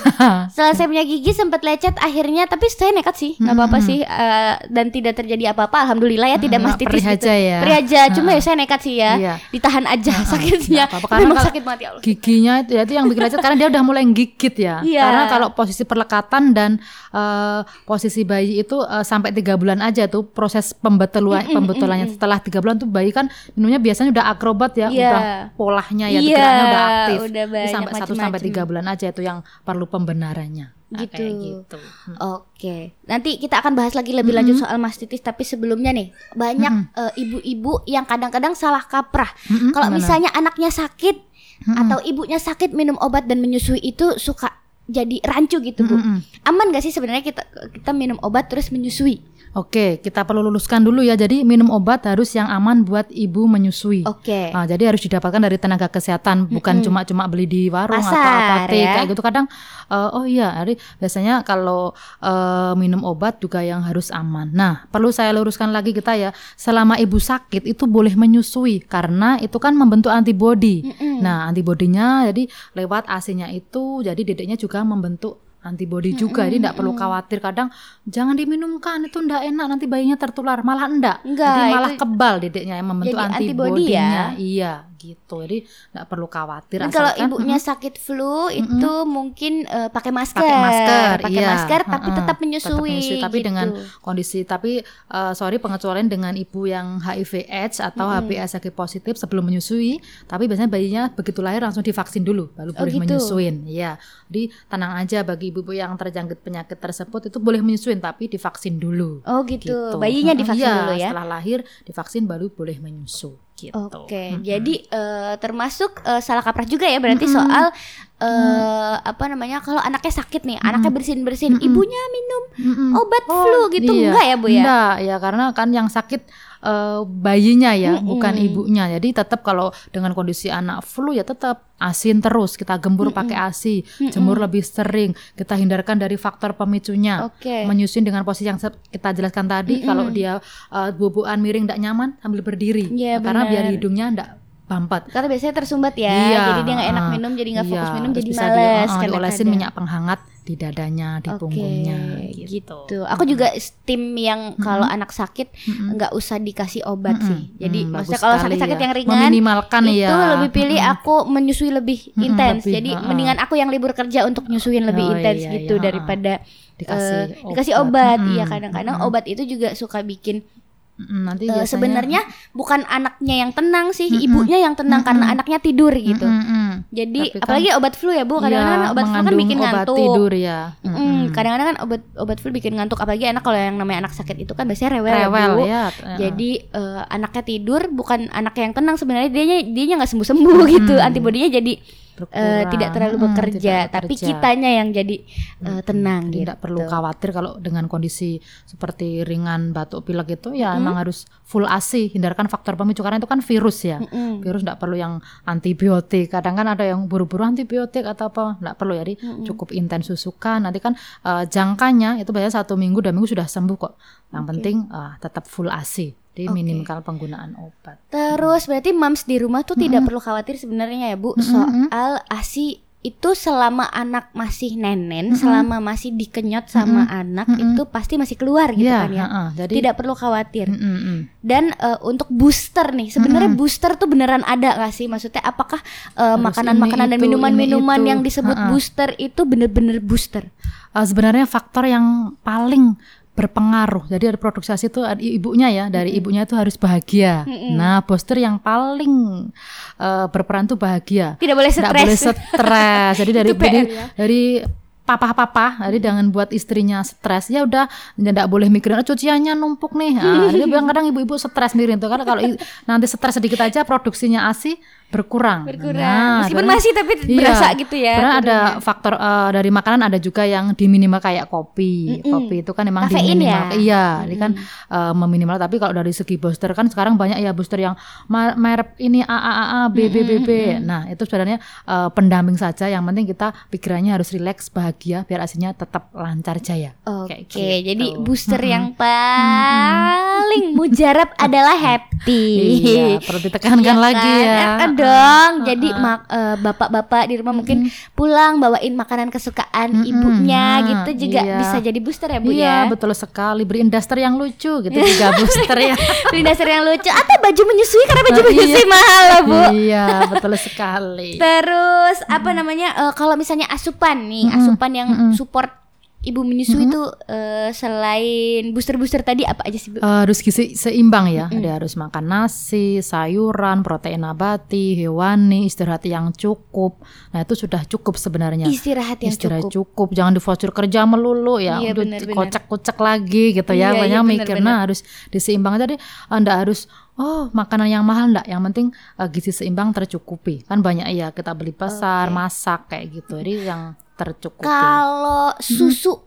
Setelah 0.51 0.73
saya 0.75 0.85
punya 0.85 1.03
gigi 1.03 1.31
sempat 1.31 1.63
lecet 1.63 1.95
akhirnya, 1.97 2.45
tapi 2.45 2.67
saya 2.67 2.91
nekat 2.91 3.15
sih, 3.15 3.31
nggak 3.39 3.55
apa-apa 3.55 3.77
sih 3.79 3.99
eh, 4.01 4.53
dan 4.67 4.91
tidak 4.91 5.15
terjadi 5.15 5.55
apa-apa. 5.55 5.87
Alhamdulillah 5.87 6.29
ya 6.29 6.37
tidak 6.37 6.59
Mm, 6.59 6.65
mastitis 6.67 6.91
perih 6.91 7.05
gitu. 7.07 7.15
aja 7.23 7.33
ya. 7.33 7.57
Perih 7.63 7.75
aja, 7.79 8.01
cuma 8.11 8.29
ya 8.35 8.41
saya 8.43 8.55
nekat 8.59 8.79
sih 8.83 8.95
ya. 8.99 9.11
Iya. 9.15 9.33
Ditahan 9.47 9.85
aja 9.87 10.11
sakitnya. 10.27 10.83
Apa-apa, 10.91 11.07
karena 11.07 11.23
Memang 11.23 11.45
sakit 11.47 11.63
ya 11.63 11.87
Allah. 11.87 12.01
giginya 12.03 12.53
itu 12.59 12.71
ya 12.75 12.81
itu 12.83 12.93
yang 12.93 13.05
bikin 13.07 13.23
lecet 13.23 13.39
karena 13.39 13.55
dia 13.55 13.67
udah 13.71 13.83
mulai 13.85 14.03
gigit 14.11 14.55
ya. 14.59 14.75
Iya. 14.83 15.03
Karena 15.07 15.23
kalau 15.29 15.47
posisi 15.53 15.83
perlekatan 15.85 16.43
dan 16.51 16.71
eh, 17.11 17.59
posisi 17.85 18.21
bayi 18.23 18.59
itu 18.59 18.75
eh, 18.81 19.05
sampai 19.05 19.28
tiga 19.31 19.53
bulan 19.53 19.79
aja 19.79 20.05
tuh 20.05 20.23
proses 20.23 20.71
pembetulan 20.71 21.45
pembetulannya 21.45 22.07
setelah 22.09 22.37
tiga 22.37 22.59
bulan 22.59 22.75
tuh 22.75 22.85
bayi 22.85 23.09
kan 23.09 23.25
minumnya 23.53 23.77
biasanya 23.77 24.09
udah 24.11 24.25
akrobat 24.27 24.73
ya, 24.73 24.87
Iya. 24.87 25.09
udah 25.09 25.21
polahnya 25.53 26.07
ya, 26.07 26.19
Iya, 26.19 26.29
geraknya 26.31 26.63
udah 26.63 26.83
aktif. 26.83 27.19
udah 27.21 27.45
banyak 27.47 27.71
sampai 27.71 27.91
satu 27.95 28.13
sampai 28.13 28.39
tiga 28.41 28.61
bulan 28.63 28.85
aja 28.85 29.05
itu 29.07 29.21
yang 29.21 29.39
perlu 29.61 29.85
pembenarannya. 29.85 30.67
Nah, 30.89 31.05
Gitu. 31.05 31.13
kayak 31.15 31.33
gitu. 31.37 31.77
Oke, 32.17 32.77
nanti 33.05 33.37
kita 33.37 33.61
akan 33.61 33.73
bahas 33.73 33.93
lagi 33.93 34.09
lebih 34.09 34.33
lanjut 34.33 34.57
soal 34.57 34.75
mastitis. 34.75 35.21
Tapi 35.21 35.45
sebelumnya 35.45 35.93
nih, 35.93 36.09
banyak 36.33 36.73
eh, 36.91 37.11
ibu-ibu 37.19 37.85
yang 37.85 38.03
kadang-kadang 38.03 38.51
salah 38.53 38.81
kaprah. 38.81 39.29
Mm-mm, 39.45 39.69
Kalau 39.69 39.93
misalnya 39.93 40.33
anaknya 40.33 40.67
sakit 40.67 41.29
atau 41.69 41.99
ibunya 42.01 42.39
sakit 42.39 42.71
minum 42.71 42.95
obat 42.97 43.27
dan 43.27 43.37
menyusui 43.37 43.77
itu 43.79 44.15
suka 44.15 44.58
jadi 44.89 45.21
rancu 45.21 45.61
gitu 45.61 45.85
bu. 45.85 45.95
Mm-mm. 45.95 46.17
Aman 46.49 46.73
gak 46.73 46.81
sih 46.81 46.89
sebenarnya 46.89 47.21
kita 47.21 47.45
kita 47.69 47.93
minum 47.93 48.17
obat 48.25 48.49
terus 48.49 48.73
menyusui? 48.73 49.21
Oke, 49.57 49.97
kita 49.97 50.29
perlu 50.29 50.45
luluskan 50.45 50.85
dulu 50.85 51.01
ya. 51.01 51.17
Jadi 51.17 51.41
minum 51.41 51.73
obat 51.73 52.05
harus 52.05 52.29
yang 52.37 52.45
aman 52.45 52.85
buat 52.85 53.09
ibu 53.09 53.49
menyusui. 53.49 54.05
Oke. 54.05 54.53
Ah, 54.53 54.69
jadi 54.69 54.93
harus 54.93 55.01
didapatkan 55.01 55.41
dari 55.41 55.57
tenaga 55.57 55.89
kesehatan, 55.89 56.45
bukan 56.53 56.85
cuma 56.85 57.01
cuma 57.01 57.25
beli 57.25 57.49
di 57.49 57.65
warung 57.65 57.97
atau 57.97 58.13
Pasar, 58.13 58.69
apotek 58.69 58.77
ya. 58.77 58.93
kayak 59.01 59.07
gitu. 59.09 59.21
Kadang 59.25 59.45
eh, 59.89 60.09
oh 60.13 60.25
iya, 60.29 60.53
jadi 60.61 60.77
biasanya 61.01 61.41
kalau 61.41 61.97
eh, 62.21 62.73
minum 62.77 63.01
obat 63.01 63.41
juga 63.41 63.65
yang 63.65 63.81
harus 63.81 64.13
aman. 64.13 64.53
Nah, 64.53 64.85
perlu 64.93 65.09
saya 65.09 65.33
luruskan 65.33 65.73
lagi 65.73 65.97
kita 65.97 66.13
ya, 66.13 66.29
selama 66.53 67.01
ibu 67.01 67.17
sakit 67.17 67.65
itu 67.65 67.89
boleh 67.89 68.13
menyusui 68.13 68.85
karena 68.85 69.41
itu 69.41 69.57
kan 69.57 69.73
membentuk 69.73 70.13
antibodi. 70.13 70.93
Nah, 71.25 71.49
antibodinya 71.49 72.29
jadi 72.29 72.45
lewat 72.77 73.09
asinya 73.09 73.49
itu 73.49 74.05
jadi 74.05 74.21
dedeknya 74.21 74.61
juga 74.61 74.78
membentuk 74.83 75.39
antibody 75.59 76.15
juga. 76.15 76.47
Jadi 76.47 76.63
tidak 76.63 76.79
perlu 76.79 76.95
khawatir 76.95 77.39
kadang 77.39 77.67
jangan 78.07 78.31
diminumkan 78.33 79.03
itu 79.03 79.19
ndak 79.19 79.43
enak 79.43 79.65
nanti 79.67 79.85
bayinya 79.85 80.15
tertular. 80.15 80.63
Malah 80.63 80.87
enggak 80.87 81.17
Enggak, 81.27 81.51
jadi 81.51 81.71
malah 81.71 81.91
itu- 81.91 81.99
kebal 81.99 82.33
dedeknya 82.39 82.75
yang 82.79 82.87
membentuk 82.87 83.19
Jadi 83.19 83.27
antibody 83.27 83.43
antibodinya 83.43 84.07
ya. 84.07 84.25
iya 84.39 84.73
gitu 84.99 85.47
jadi 85.47 85.63
tidak 85.63 86.05
perlu 86.11 86.27
khawatir 86.27 86.83
kalau 86.91 87.11
ibunya 87.15 87.55
sakit 87.55 87.95
flu 87.95 88.51
itu 88.51 88.91
mungkin 89.07 89.63
eh, 89.63 89.87
pakai 89.87 90.11
masker, 90.11 90.43
pakai 90.43 90.59
masker, 90.59 91.15
pakai 91.23 91.41
iya. 91.41 91.49
masker 91.55 91.81
tapi 91.87 92.07
Heeh, 92.09 92.17
tetap 92.19 92.37
menyusui, 92.43 92.99
tapi 93.23 93.37
gitu. 93.39 93.47
dengan 93.47 93.67
kondisi 94.03 94.43
tapi 94.43 94.83
eh, 94.83 95.33
sorry 95.33 95.57
pengecualian 95.61 96.11
dengan 96.11 96.33
ibu 96.35 96.67
yang 96.67 96.99
HIV 96.99 97.47
AIDS 97.47 97.79
atau 97.79 98.09
HBS 98.09 98.59
HIV 98.59 98.75
positif 98.75 99.13
sebelum 99.15 99.47
menyusui, 99.47 100.01
tapi 100.25 100.49
biasanya 100.49 100.69
bayinya 100.69 101.03
begitu 101.13 101.39
lahir 101.39 101.63
langsung 101.63 101.85
divaksin 101.85 102.25
dulu 102.25 102.51
baru 102.53 102.69
Oh, 102.69 102.85
boleh 102.85 102.93
gitu. 102.95 103.01
menyusuin. 103.01 103.55
Iya. 103.65 103.91
Jadi 104.29 104.43
tenang 104.69 104.93
aja 105.01 105.25
bagi 105.25 105.49
ibu-ibu 105.49 105.73
yang 105.73 105.91
terjangkit 105.97 106.39
penyakit 106.45 106.77
tersebut 106.77 107.33
itu 107.33 107.37
boleh 107.41 107.59
menyusuin 107.65 107.97
tapi 107.99 108.29
divaksin 108.29 108.77
dulu. 108.77 109.25
Oh 109.25 109.41
gitu. 109.43 109.69
Gitu. 109.69 109.97
Bayinya 109.97 110.37
divaksin 110.37 110.69
iya, 110.69 110.75
dulu 110.85 110.93
ya. 110.95 111.09
Setelah 111.11 111.27
lahir 111.27 111.59
divaksin 111.83 112.23
baru 112.29 112.47
boleh 112.53 112.77
menyusu 112.79 113.35
gitu. 113.59 113.75
Oke, 113.75 114.39
jadi 114.39 114.73
eh, 114.87 115.33
termasuk 115.43 115.99
eh, 116.07 116.21
salah 116.23 116.41
kaprah 116.41 116.63
juga 116.63 116.87
ya 116.87 116.97
berarti 117.03 117.27
soal 117.27 117.75
eh 118.19 118.95
apa 118.99 119.23
namanya 119.25 119.63
kalau 119.63 119.79
anaknya 119.79 120.11
sakit 120.13 120.43
nih, 120.43 120.59
anaknya 120.59 120.91
bersin 120.91 121.23
bersin, 121.23 121.55
ibunya 121.57 122.01
minum 122.11 122.43
Mm-mm. 122.59 122.89
obat 122.93 123.23
flu 123.23 123.71
gitu 123.71 123.91
Iya. 123.95 124.11
enggak 124.11 124.25
ya 124.25 124.35
bu 124.35 124.47
ya? 124.47 124.59
Enggak, 124.59 124.93
ya 125.01 125.15
karena 125.17 125.43
kan 125.55 125.69
yang 125.71 125.87
sakit 125.87 126.21
eh, 126.59 126.99
bayinya 127.07 127.71
ya, 127.71 128.03
bukan 128.03 128.35
ibunya. 128.35 128.91
Jadi 128.91 129.15
tetap 129.15 129.39
kalau 129.39 129.71
dengan 129.89 130.11
kondisi 130.11 130.51
anak 130.51 130.83
flu 130.83 131.15
ya 131.15 131.23
tetap 131.23 131.71
asin 131.79 132.19
terus. 132.19 132.59
Kita 132.59 132.75
gembur 132.75 133.15
pakai 133.15 133.39
ASI, 133.39 133.87
jemur 134.11 134.35
lebih 134.35 134.59
sering. 134.61 135.15
Kita 135.33 135.55
hindarkan 135.55 135.95
dari 135.95 136.19
faktor 136.19 136.51
pemicunya. 136.53 137.23
Oke. 137.23 137.63
Menyusun 137.63 138.03
dengan 138.03 138.27
posisi 138.27 138.51
yang 138.51 138.59
kita 138.59 139.15
jelaskan 139.15 139.47
tadi, 139.47 139.79
kalau 139.79 140.11
dia 140.11 140.43
eh, 140.69 140.91
bubuan 140.91 141.39
miring 141.39 141.71
tidak 141.71 141.79
nyaman 141.79 142.19
sambil 142.19 142.43
berdiri. 142.43 142.91
Iya, 142.91 143.23
karena 143.23 143.47
biar 143.47 143.63
benar. 143.63 143.73
hidungnya 143.79 144.05
tidak 144.11 144.29
bampat. 144.69 145.09
Karena 145.09 145.27
biasanya 145.27 145.53
tersumbat 145.57 145.97
ya, 145.97 146.13
Iya, 146.29 146.39
jadi 146.47 146.61
dia 146.61 146.73
nggak 146.77 146.89
enak 146.93 147.05
minum, 147.09 147.31
jadi 147.33 147.49
nggak 147.57 147.67
fokus 147.67 147.83
iya, 147.83 147.95
minum, 147.97 148.09
terus 148.11 148.21
jadi 148.21 148.31
bisa 148.31 148.45
males. 148.45 148.55
di, 148.87 148.93
uh, 148.95 149.09
diolesin 149.09 149.47
minyak 149.49 149.71
penghangat 149.73 150.19
di 150.39 150.53
dadanya, 150.55 151.09
di 151.19 151.29
Oke, 151.29 151.37
punggungnya 151.39 151.99
gitu. 152.31 152.49
gitu. 152.85 152.99
Aku 153.03 153.21
juga 153.23 153.53
tim 153.83 154.01
yang 154.13 154.57
kalau 154.57 154.81
anak 154.83 155.09
sakit 155.09 155.53
nggak 155.67 156.09
usah 156.11 156.37
dikasih 156.37 156.81
obat 156.85 157.17
sih. 157.19 157.53
Jadi 157.55 157.79
Hmm, 157.83 157.93
maksudnya 157.93 158.17
kalau 158.19 158.37
sakit-sakit 158.39 158.73
ya. 158.73 158.83
yang 158.83 158.93
ringan 158.95 159.13
Meminimalkan 159.19 159.83
itu 159.85 160.05
ya. 160.05 160.33
lebih 160.33 160.49
pilih 160.51 160.79
aku 160.79 161.25
menyusui 161.25 161.69
lebih 161.69 161.99
intens. 162.15 162.65
lebih, 162.65 162.73
Jadi 162.75 162.89
ha-ha. 162.91 163.05
mendingan 163.05 163.37
aku 163.37 163.53
yang 163.55 163.69
libur 163.69 163.93
kerja 163.93 164.25
untuk 164.25 164.45
nyusuin 164.45 164.85
lebih 164.85 165.01
Oh, 165.03 165.13
intens 165.13 165.41
iya, 165.43 165.51
gitu 165.55 165.75
iya, 165.75 165.83
daripada 165.83 166.33
Dikasih 166.75 167.17
eh, 167.35 167.43
dikasih 167.45 167.73
obat. 167.75 167.85
obat. 167.85 168.19
Mm-mm, 168.19 168.33
Iya 168.33 168.43
kadang-kadang 168.47 168.95
obat 169.03 169.25
itu 169.25 169.43
juga 169.43 169.75
suka 169.75 169.99
bikin 169.99 170.41
nanti 171.01 171.45
eh, 171.45 171.55
biasanya- 171.55 171.63
sebenarnya 171.65 172.21
bukan 172.51 172.83
anaknya 172.83 173.35
yang 173.37 173.51
tenang 173.51 173.91
sih, 173.91 174.11
ibunya 174.11 174.59
yang 174.59 174.75
tenang 174.75 174.99
karena 175.01 175.31
anaknya 175.31 175.57
tidur 175.57 175.91
gitu. 175.91 176.23
Mm, 176.23 176.43
mm. 176.43 176.69
Jadi 176.89 177.21
Tapi 177.25 177.33
kan- 177.33 177.43
apalagi 177.45 177.69
obat 177.73 177.93
flu 177.93 178.11
ya 178.11 178.23
Bu, 178.23 178.35
kadang-kadang 178.37 178.81
Iya, 178.81 178.91
obat 178.91 179.05
flu 179.05 179.19
kan 179.21 179.33
bikin 179.33 179.57
obat 179.57 179.71
ngantuk. 179.73 179.97
tidur 179.97 180.31
ya. 180.33 180.59
Mm, 180.77 180.89
Mm, 180.89 180.99
mm. 180.99 181.21
kadang-kadang 181.31 181.67
kan 181.67 181.77
obat 181.79 182.01
obat 182.15 182.37
flu 182.37 182.49
bikin 182.49 182.73
ngantuk 182.73 182.97
apalagi 182.97 183.25
anak 183.25 183.41
kalau 183.41 183.55
yang 183.55 183.75
namanya 183.75 183.99
anak 184.03 184.13
sakit 184.13 184.35
itu 184.37 184.51
kan 184.51 184.65
biasanya 184.65 184.91
rewel, 184.93 185.07
ya, 185.09 185.23
Rewel 185.23 185.49
Bu. 185.49 185.63
ya. 185.63 185.83
Jadi 186.17 186.49
eh, 186.65 187.01
anaknya 187.07 187.43
tidur 187.43 187.81
bukan 187.87 188.27
anak 188.29 188.53
yang 188.53 188.71
tenang 188.71 188.95
sebenarnya 188.95 189.29
dia 189.29 189.43
dia 189.61 189.95
nggak 189.95 190.09
sembuh 190.09 190.27
sembuh 190.27 190.59
gitu 190.69 190.99
antibodinya 190.99 191.47
jadi 191.49 191.73
Berkurang. 192.19 192.69
tidak 192.69 192.89
terlalu 192.91 193.15
Mm, 193.15 193.23
bekerja 193.25 193.59
tidak 193.79 193.89
tapi 193.89 194.05
bekerja. 194.11 194.27
kitanya 194.27 194.69
yang 194.75 194.87
jadi 194.89 195.15
eh, 195.61 195.81
tenang 195.81 196.23
Jadi 196.25 196.33
gitu. 196.33 196.43
tidak 196.43 196.57
perlu 196.59 196.79
khawatir 196.83 197.29
kalau 197.31 197.51
dengan 197.57 197.85
kondisi 197.85 198.37
seperti 198.65 199.23
ringan 199.23 199.71
batuk 199.71 200.03
pilek 200.03 200.35
itu 200.35 200.51
ya 200.51 200.75
emang 200.75 200.95
harus 200.95 201.23
full 201.43 201.63
ASI, 201.63 202.09
hindarkan 202.09 202.45
faktor 202.45 202.75
pemicu 202.75 203.01
karena 203.01 203.17
itu 203.17 203.25
kan 203.25 203.39
virus 203.39 203.81
ya. 203.81 203.97
Mm-mm. 203.97 204.39
Virus 204.39 204.61
tidak 204.61 204.77
perlu 204.77 204.93
yang 204.93 205.17
antibiotik. 205.43 206.29
Kadang 206.29 206.53
kan 206.53 206.67
ada 206.67 206.83
yang 206.83 207.05
buru-buru 207.05 207.41
antibiotik 207.41 208.05
atau 208.05 208.29
apa, 208.29 208.57
tidak 208.57 208.75
perlu 208.75 208.93
ya. 208.93 209.01
Jadi 209.01 209.15
cukup 209.43 209.71
intens 209.71 210.07
susukan. 210.07 210.61
Nanti 210.61 210.77
kan 210.77 210.93
eh, 211.23 211.43
jangkanya 211.45 212.17
itu 212.17 212.29
biasanya 212.29 212.61
satu 212.61 212.75
minggu, 212.75 213.01
dua 213.01 213.11
minggu 213.11 213.29
sudah 213.29 213.45
sembuh 213.45 213.77
kok. 213.77 213.93
Yang 214.29 214.43
penting 214.47 214.75
eh, 214.87 215.11
tetap 215.17 215.43
full 215.45 215.67
ASI. 215.67 216.13
Jadi 216.39 216.55
minimal 216.55 216.99
penggunaan 217.03 217.51
obat. 217.59 217.99
Terus 218.07 218.63
berarti 218.71 218.95
moms 218.95 219.27
di 219.27 219.35
rumah 219.35 219.67
tuh 219.67 219.75
tidak 219.75 220.07
perlu 220.07 220.23
khawatir 220.23 220.55
sebenarnya 220.55 221.11
ya 221.11 221.17
Bu 221.19 221.35
soal 221.35 222.23
ASI 222.31 222.79
itu 222.99 223.31
selama 223.31 223.87
anak 223.95 224.27
masih 224.35 224.75
nenen, 224.75 225.31
selama 225.31 225.79
masih 225.79 226.11
dikenyot 226.11 226.67
sama 226.67 227.07
anak 227.07 227.47
itu 227.55 227.87
pasti 227.87 228.19
masih 228.19 228.35
keluar 228.35 228.75
gitu 228.75 228.91
Iya, 228.91 229.07
kan 229.07 229.11
ya. 229.15 229.23
heeh. 229.23 229.47
Jadi 229.55 229.73
Tidak 229.79 229.93
perlu 229.95 230.13
khawatir. 230.19 230.67
Mm, 230.67 230.75
mm, 230.83 230.99
mm. 230.99 231.19
Dan 231.39 231.71
eh, 231.79 231.99
untuk 232.03 232.27
booster 232.27 232.91
nih, 232.91 233.07
sebenarnya 233.07 233.55
booster 233.55 233.95
tuh 233.95 234.11
beneran 234.11 234.43
ada 234.43 234.75
gak 234.83 234.91
sih? 234.91 235.07
Maksudnya 235.07 235.39
apakah 235.47 235.79
eh, 236.19 236.37
makanan-makanan 236.43 237.07
dan 237.07 237.15
ini, 237.15 237.23
itu, 237.23 237.25
minuman-minuman 237.31 237.99
yang 238.03 238.19
disebut 238.19 238.51
Ha-ha. 238.51 238.67
booster 238.67 239.15
itu 239.15 239.47
bener-bener 239.47 240.03
booster? 240.03 240.51
Uh, 240.89 241.05
sebenarnya 241.05 241.45
faktor 241.45 241.85
yang 241.85 242.33
paling 242.41 242.97
berpengaruh. 243.39 244.11
Jadi 244.11 244.23
dari 244.35 244.39
produksi 244.39 244.75
ASI 244.75 244.91
itu 244.91 244.99
ada 244.99 245.23
ibunya 245.23 245.71
ya, 245.71 245.85
dari 245.87 246.11
ibunya 246.11 246.43
itu 246.43 246.59
harus 246.59 246.75
bahagia. 246.75 247.47
Nah, 247.71 248.03
booster 248.03 248.35
yang 248.35 248.59
paling 248.59 249.47
uh, 249.95 250.27
berperan 250.27 250.67
tuh 250.67 250.75
bahagia. 250.75 251.39
Tidak 251.39 251.55
boleh 251.55 251.71
stres. 251.71 252.03
boleh 252.03 252.19
stres. 252.19 253.13
Jadi 253.15 253.31
dari 253.39 253.51
PR 253.55 253.63
dari, 253.63 253.79
ya. 253.87 254.05
dari 254.19 254.43
papa-papa, 255.07 255.89
jadi 255.89 256.11
jangan 256.11 256.29
buat 256.29 256.51
istrinya 256.51 256.99
stres. 257.01 257.47
Ya 257.47 257.63
udah, 257.63 257.87
tidak 258.19 258.45
boleh 258.51 258.67
mikirin 258.67 258.99
oh, 258.99 259.07
cuciannya 259.07 259.55
numpuk 259.55 259.95
nih. 259.95 260.19
Nah, 260.19 260.51
jadi 260.51 260.67
kadang 260.91 261.07
ibu-ibu 261.07 261.39
stres 261.39 261.73
mikirin 261.79 261.97
tuh 261.97 262.11
karena 262.11 262.27
kalau 262.27 262.43
nanti 262.85 263.05
stres 263.07 263.39
sedikit 263.39 263.63
aja 263.63 263.87
produksinya 263.87 264.51
ASI 264.51 264.98
berkurang. 265.09 265.65
Berkurang. 265.65 265.97
Nah, 265.97 266.39
Meskipun 266.39 266.53
sebenarnya- 266.61 266.77
masih 266.77 266.91
tapi 266.91 267.13
Iya. 267.19 267.35
berasa 267.35 267.65
gitu 267.73 267.95
ya. 267.95 268.13
Sebenarnya 268.13 268.37
ada 268.39 268.57
faktor 268.79 269.13
eh, 269.13 269.49
dari 269.51 269.69
makanan 269.69 270.01
ada 270.03 270.17
juga 270.17 270.43
yang 270.43 270.71
diminimal 270.71 271.17
kayak 271.17 271.45
kopi. 271.45 272.21
Kopi 272.21 272.55
itu 272.59 272.71
kan 272.71 272.85
emang 272.85 273.05
Kafein 273.05 273.33
diminimal. 273.33 273.73
ya? 273.73 273.75
Iya, 273.75 274.05
ini 274.23 274.35
kan 274.35 274.51
eh, 274.87 275.13
meminimal 275.13 275.57
tapi 275.57 275.75
kalau 275.75 275.93
dari 275.93 276.11
segi 276.11 276.35
booster 276.35 276.71
kan 276.71 276.85
sekarang 276.85 277.13
banyak 277.15 277.37
ya 277.37 277.51
booster 277.51 277.77
yang 277.77 277.97
merek 278.29 278.93
ini 278.97 279.21
A 279.21 279.33
A 279.33 279.51
A 279.51 279.65
A 279.65 279.81
B 279.87 280.07
B 280.07 280.21
B 280.21 280.31
B. 280.39 280.49
Nah, 280.79 281.07
itu 281.07 281.23
sebenarnya 281.23 281.57
eh, 281.83 282.09
pendamping 282.09 282.55
saja 282.55 282.85
yang 282.85 283.01
penting 283.03 283.25
kita 283.25 283.51
pikirannya 283.67 284.11
harus 284.11 284.29
rileks, 284.29 284.69
bahagia 284.69 285.25
biar 285.25 285.41
aslinya 285.41 285.73
tetap 285.73 286.09
lancar 286.11 286.59
jaya. 286.59 286.93
Oke, 287.03 287.45
Kayak 287.45 287.49
gitu. 287.49 287.87
jadi 287.87 288.05
booster 288.19 288.61
yang 288.61 288.93
paling 288.93 290.73
mujarab 290.73 291.29
adalah 291.39 291.75
happy. 291.75 292.45
Iya, 292.79 293.05
perlu 293.19 293.39
ditekankan 293.41 293.81
Iya 293.81 293.95
lagi 293.95 294.33
kan? 294.35 294.43
ya. 294.43 294.67
Dong. 294.99 295.51
Jadi 295.63 295.87
mak- 295.93 296.27
eh, 296.27 296.55
bapak-bapak 296.59 297.23
di 297.25 297.35
rumah 297.39 297.53
mungkin 297.53 297.87
pulang 298.13 298.59
bawain 298.59 298.93
makanan 298.93 299.29
kesukaan 299.29 300.03
ibunya 300.03 300.65
gitu 300.83 301.27
juga 301.27 301.41
iya. 301.41 301.57
bisa 301.57 301.77
jadi 301.79 301.99
booster 301.99 302.29
ya 302.29 302.39
Bu 302.39 302.49
Iya, 302.51 302.85
ya. 302.85 302.91
betul 302.91 303.11
sekali. 303.13 303.63
Beriin 303.63 303.87
daster 303.87 304.19
yang 304.19 304.35
lucu 304.35 304.71
gitu 304.81 304.93
juga 304.93 305.27
booster 305.39 305.77
ya. 305.77 305.95
Beli 306.29 306.41
dasar 306.43 306.67
yang 306.67 306.83
lucu 306.83 307.09
atau 307.09 307.35
baju 307.39 307.61
menyusui 307.65 308.03
karena 308.05 308.21
baju 308.27 308.39
iya. 308.39 308.47
menyusui 308.51 308.85
mahal 308.85 309.23
loh 309.23 309.41
Bu. 309.41 309.61
Iya, 309.73 310.05
betul 310.29 310.53
sekali. 310.55 311.31
Terus 311.43 312.17
apa 312.27 312.49
namanya 312.51 312.87
eh, 313.07 313.13
kalau 313.15 313.33
misalnya 313.33 313.65
asupan 313.69 314.27
nih, 314.27 314.51
asupan 314.51 314.91
yang 314.93 315.09
support 315.33 315.71
ibu 316.19 316.43
menyusui 316.43 316.83
itu 316.83 316.99
eh, 317.25 317.71
selain 317.71 318.69
booster-booster 318.69 319.23
tadi 319.23 319.43
apa 319.43 319.63
aja 319.63 319.75
sih 319.75 319.89
Bu? 319.89 319.97
Eh, 319.97 320.19
harus 320.23 320.39
gizi 320.39 320.75
seimbang 320.75 321.31
ya. 321.31 321.47
Dia 321.47 321.79
harus 321.79 321.95
makan 321.95 322.27
nasi, 322.27 322.99
sayuran, 322.99 323.81
protein 323.81 324.21
nabati, 324.21 324.99
hewani, 324.99 325.63
istirahat 325.63 326.03
yang 326.03 326.35
cukup. 326.35 326.99
Nah, 327.31 327.41
itu 327.41 327.55
sudah 327.55 327.87
cukup 327.87 328.19
sebenarnya. 328.19 328.67
Istirahat 328.67 329.23
yang 329.23 329.31
Istirahat 329.31 329.71
cukup. 329.71 329.95
cukup. 329.95 330.07
jangan 330.11 330.35
difocur 330.35 330.71
kerja 330.71 331.07
melulu 331.07 331.55
ya. 331.57 331.79
Iya, 331.79 331.95
benar-benar. 331.95 332.35
kocak-kocak 332.35 332.97
lagi 332.99 333.55
gitu 333.55 333.71
Iya, 333.71 333.79
ya. 333.79 333.89
iya, 333.89 333.99
Banyak 333.99 334.21
mikir. 334.27 334.55
benar-benar. 334.59 334.75
Nah, 334.75 334.79
harus 334.83 334.99
diseimbang 335.29 335.79
tadi. 335.79 335.95
Anda 336.27 336.59
harus 336.59 336.91
oh, 337.19 337.51
makanan 337.51 337.91
yang 337.91 338.03
mahal 338.07 338.31
enggak? 338.31 338.47
Yang 338.47 338.61
penting 338.71 338.87
eh, 339.19 339.27
gizi 339.29 339.51
seimbang 339.51 339.91
tercukupi. 339.91 340.63
Kan 340.63 340.79
banyak 340.79 341.05
ya 341.11 341.29
kita 341.35 341.51
beli 341.53 341.75
pasar, 341.75 342.31
masak 342.31 342.89
kayak 342.89 343.05
gitu. 343.21 343.37
Jadi 343.37 343.67
yang 343.67 343.93
tercukupi. 344.15 344.65
Kalau 344.65 345.53
susu 345.59 346.25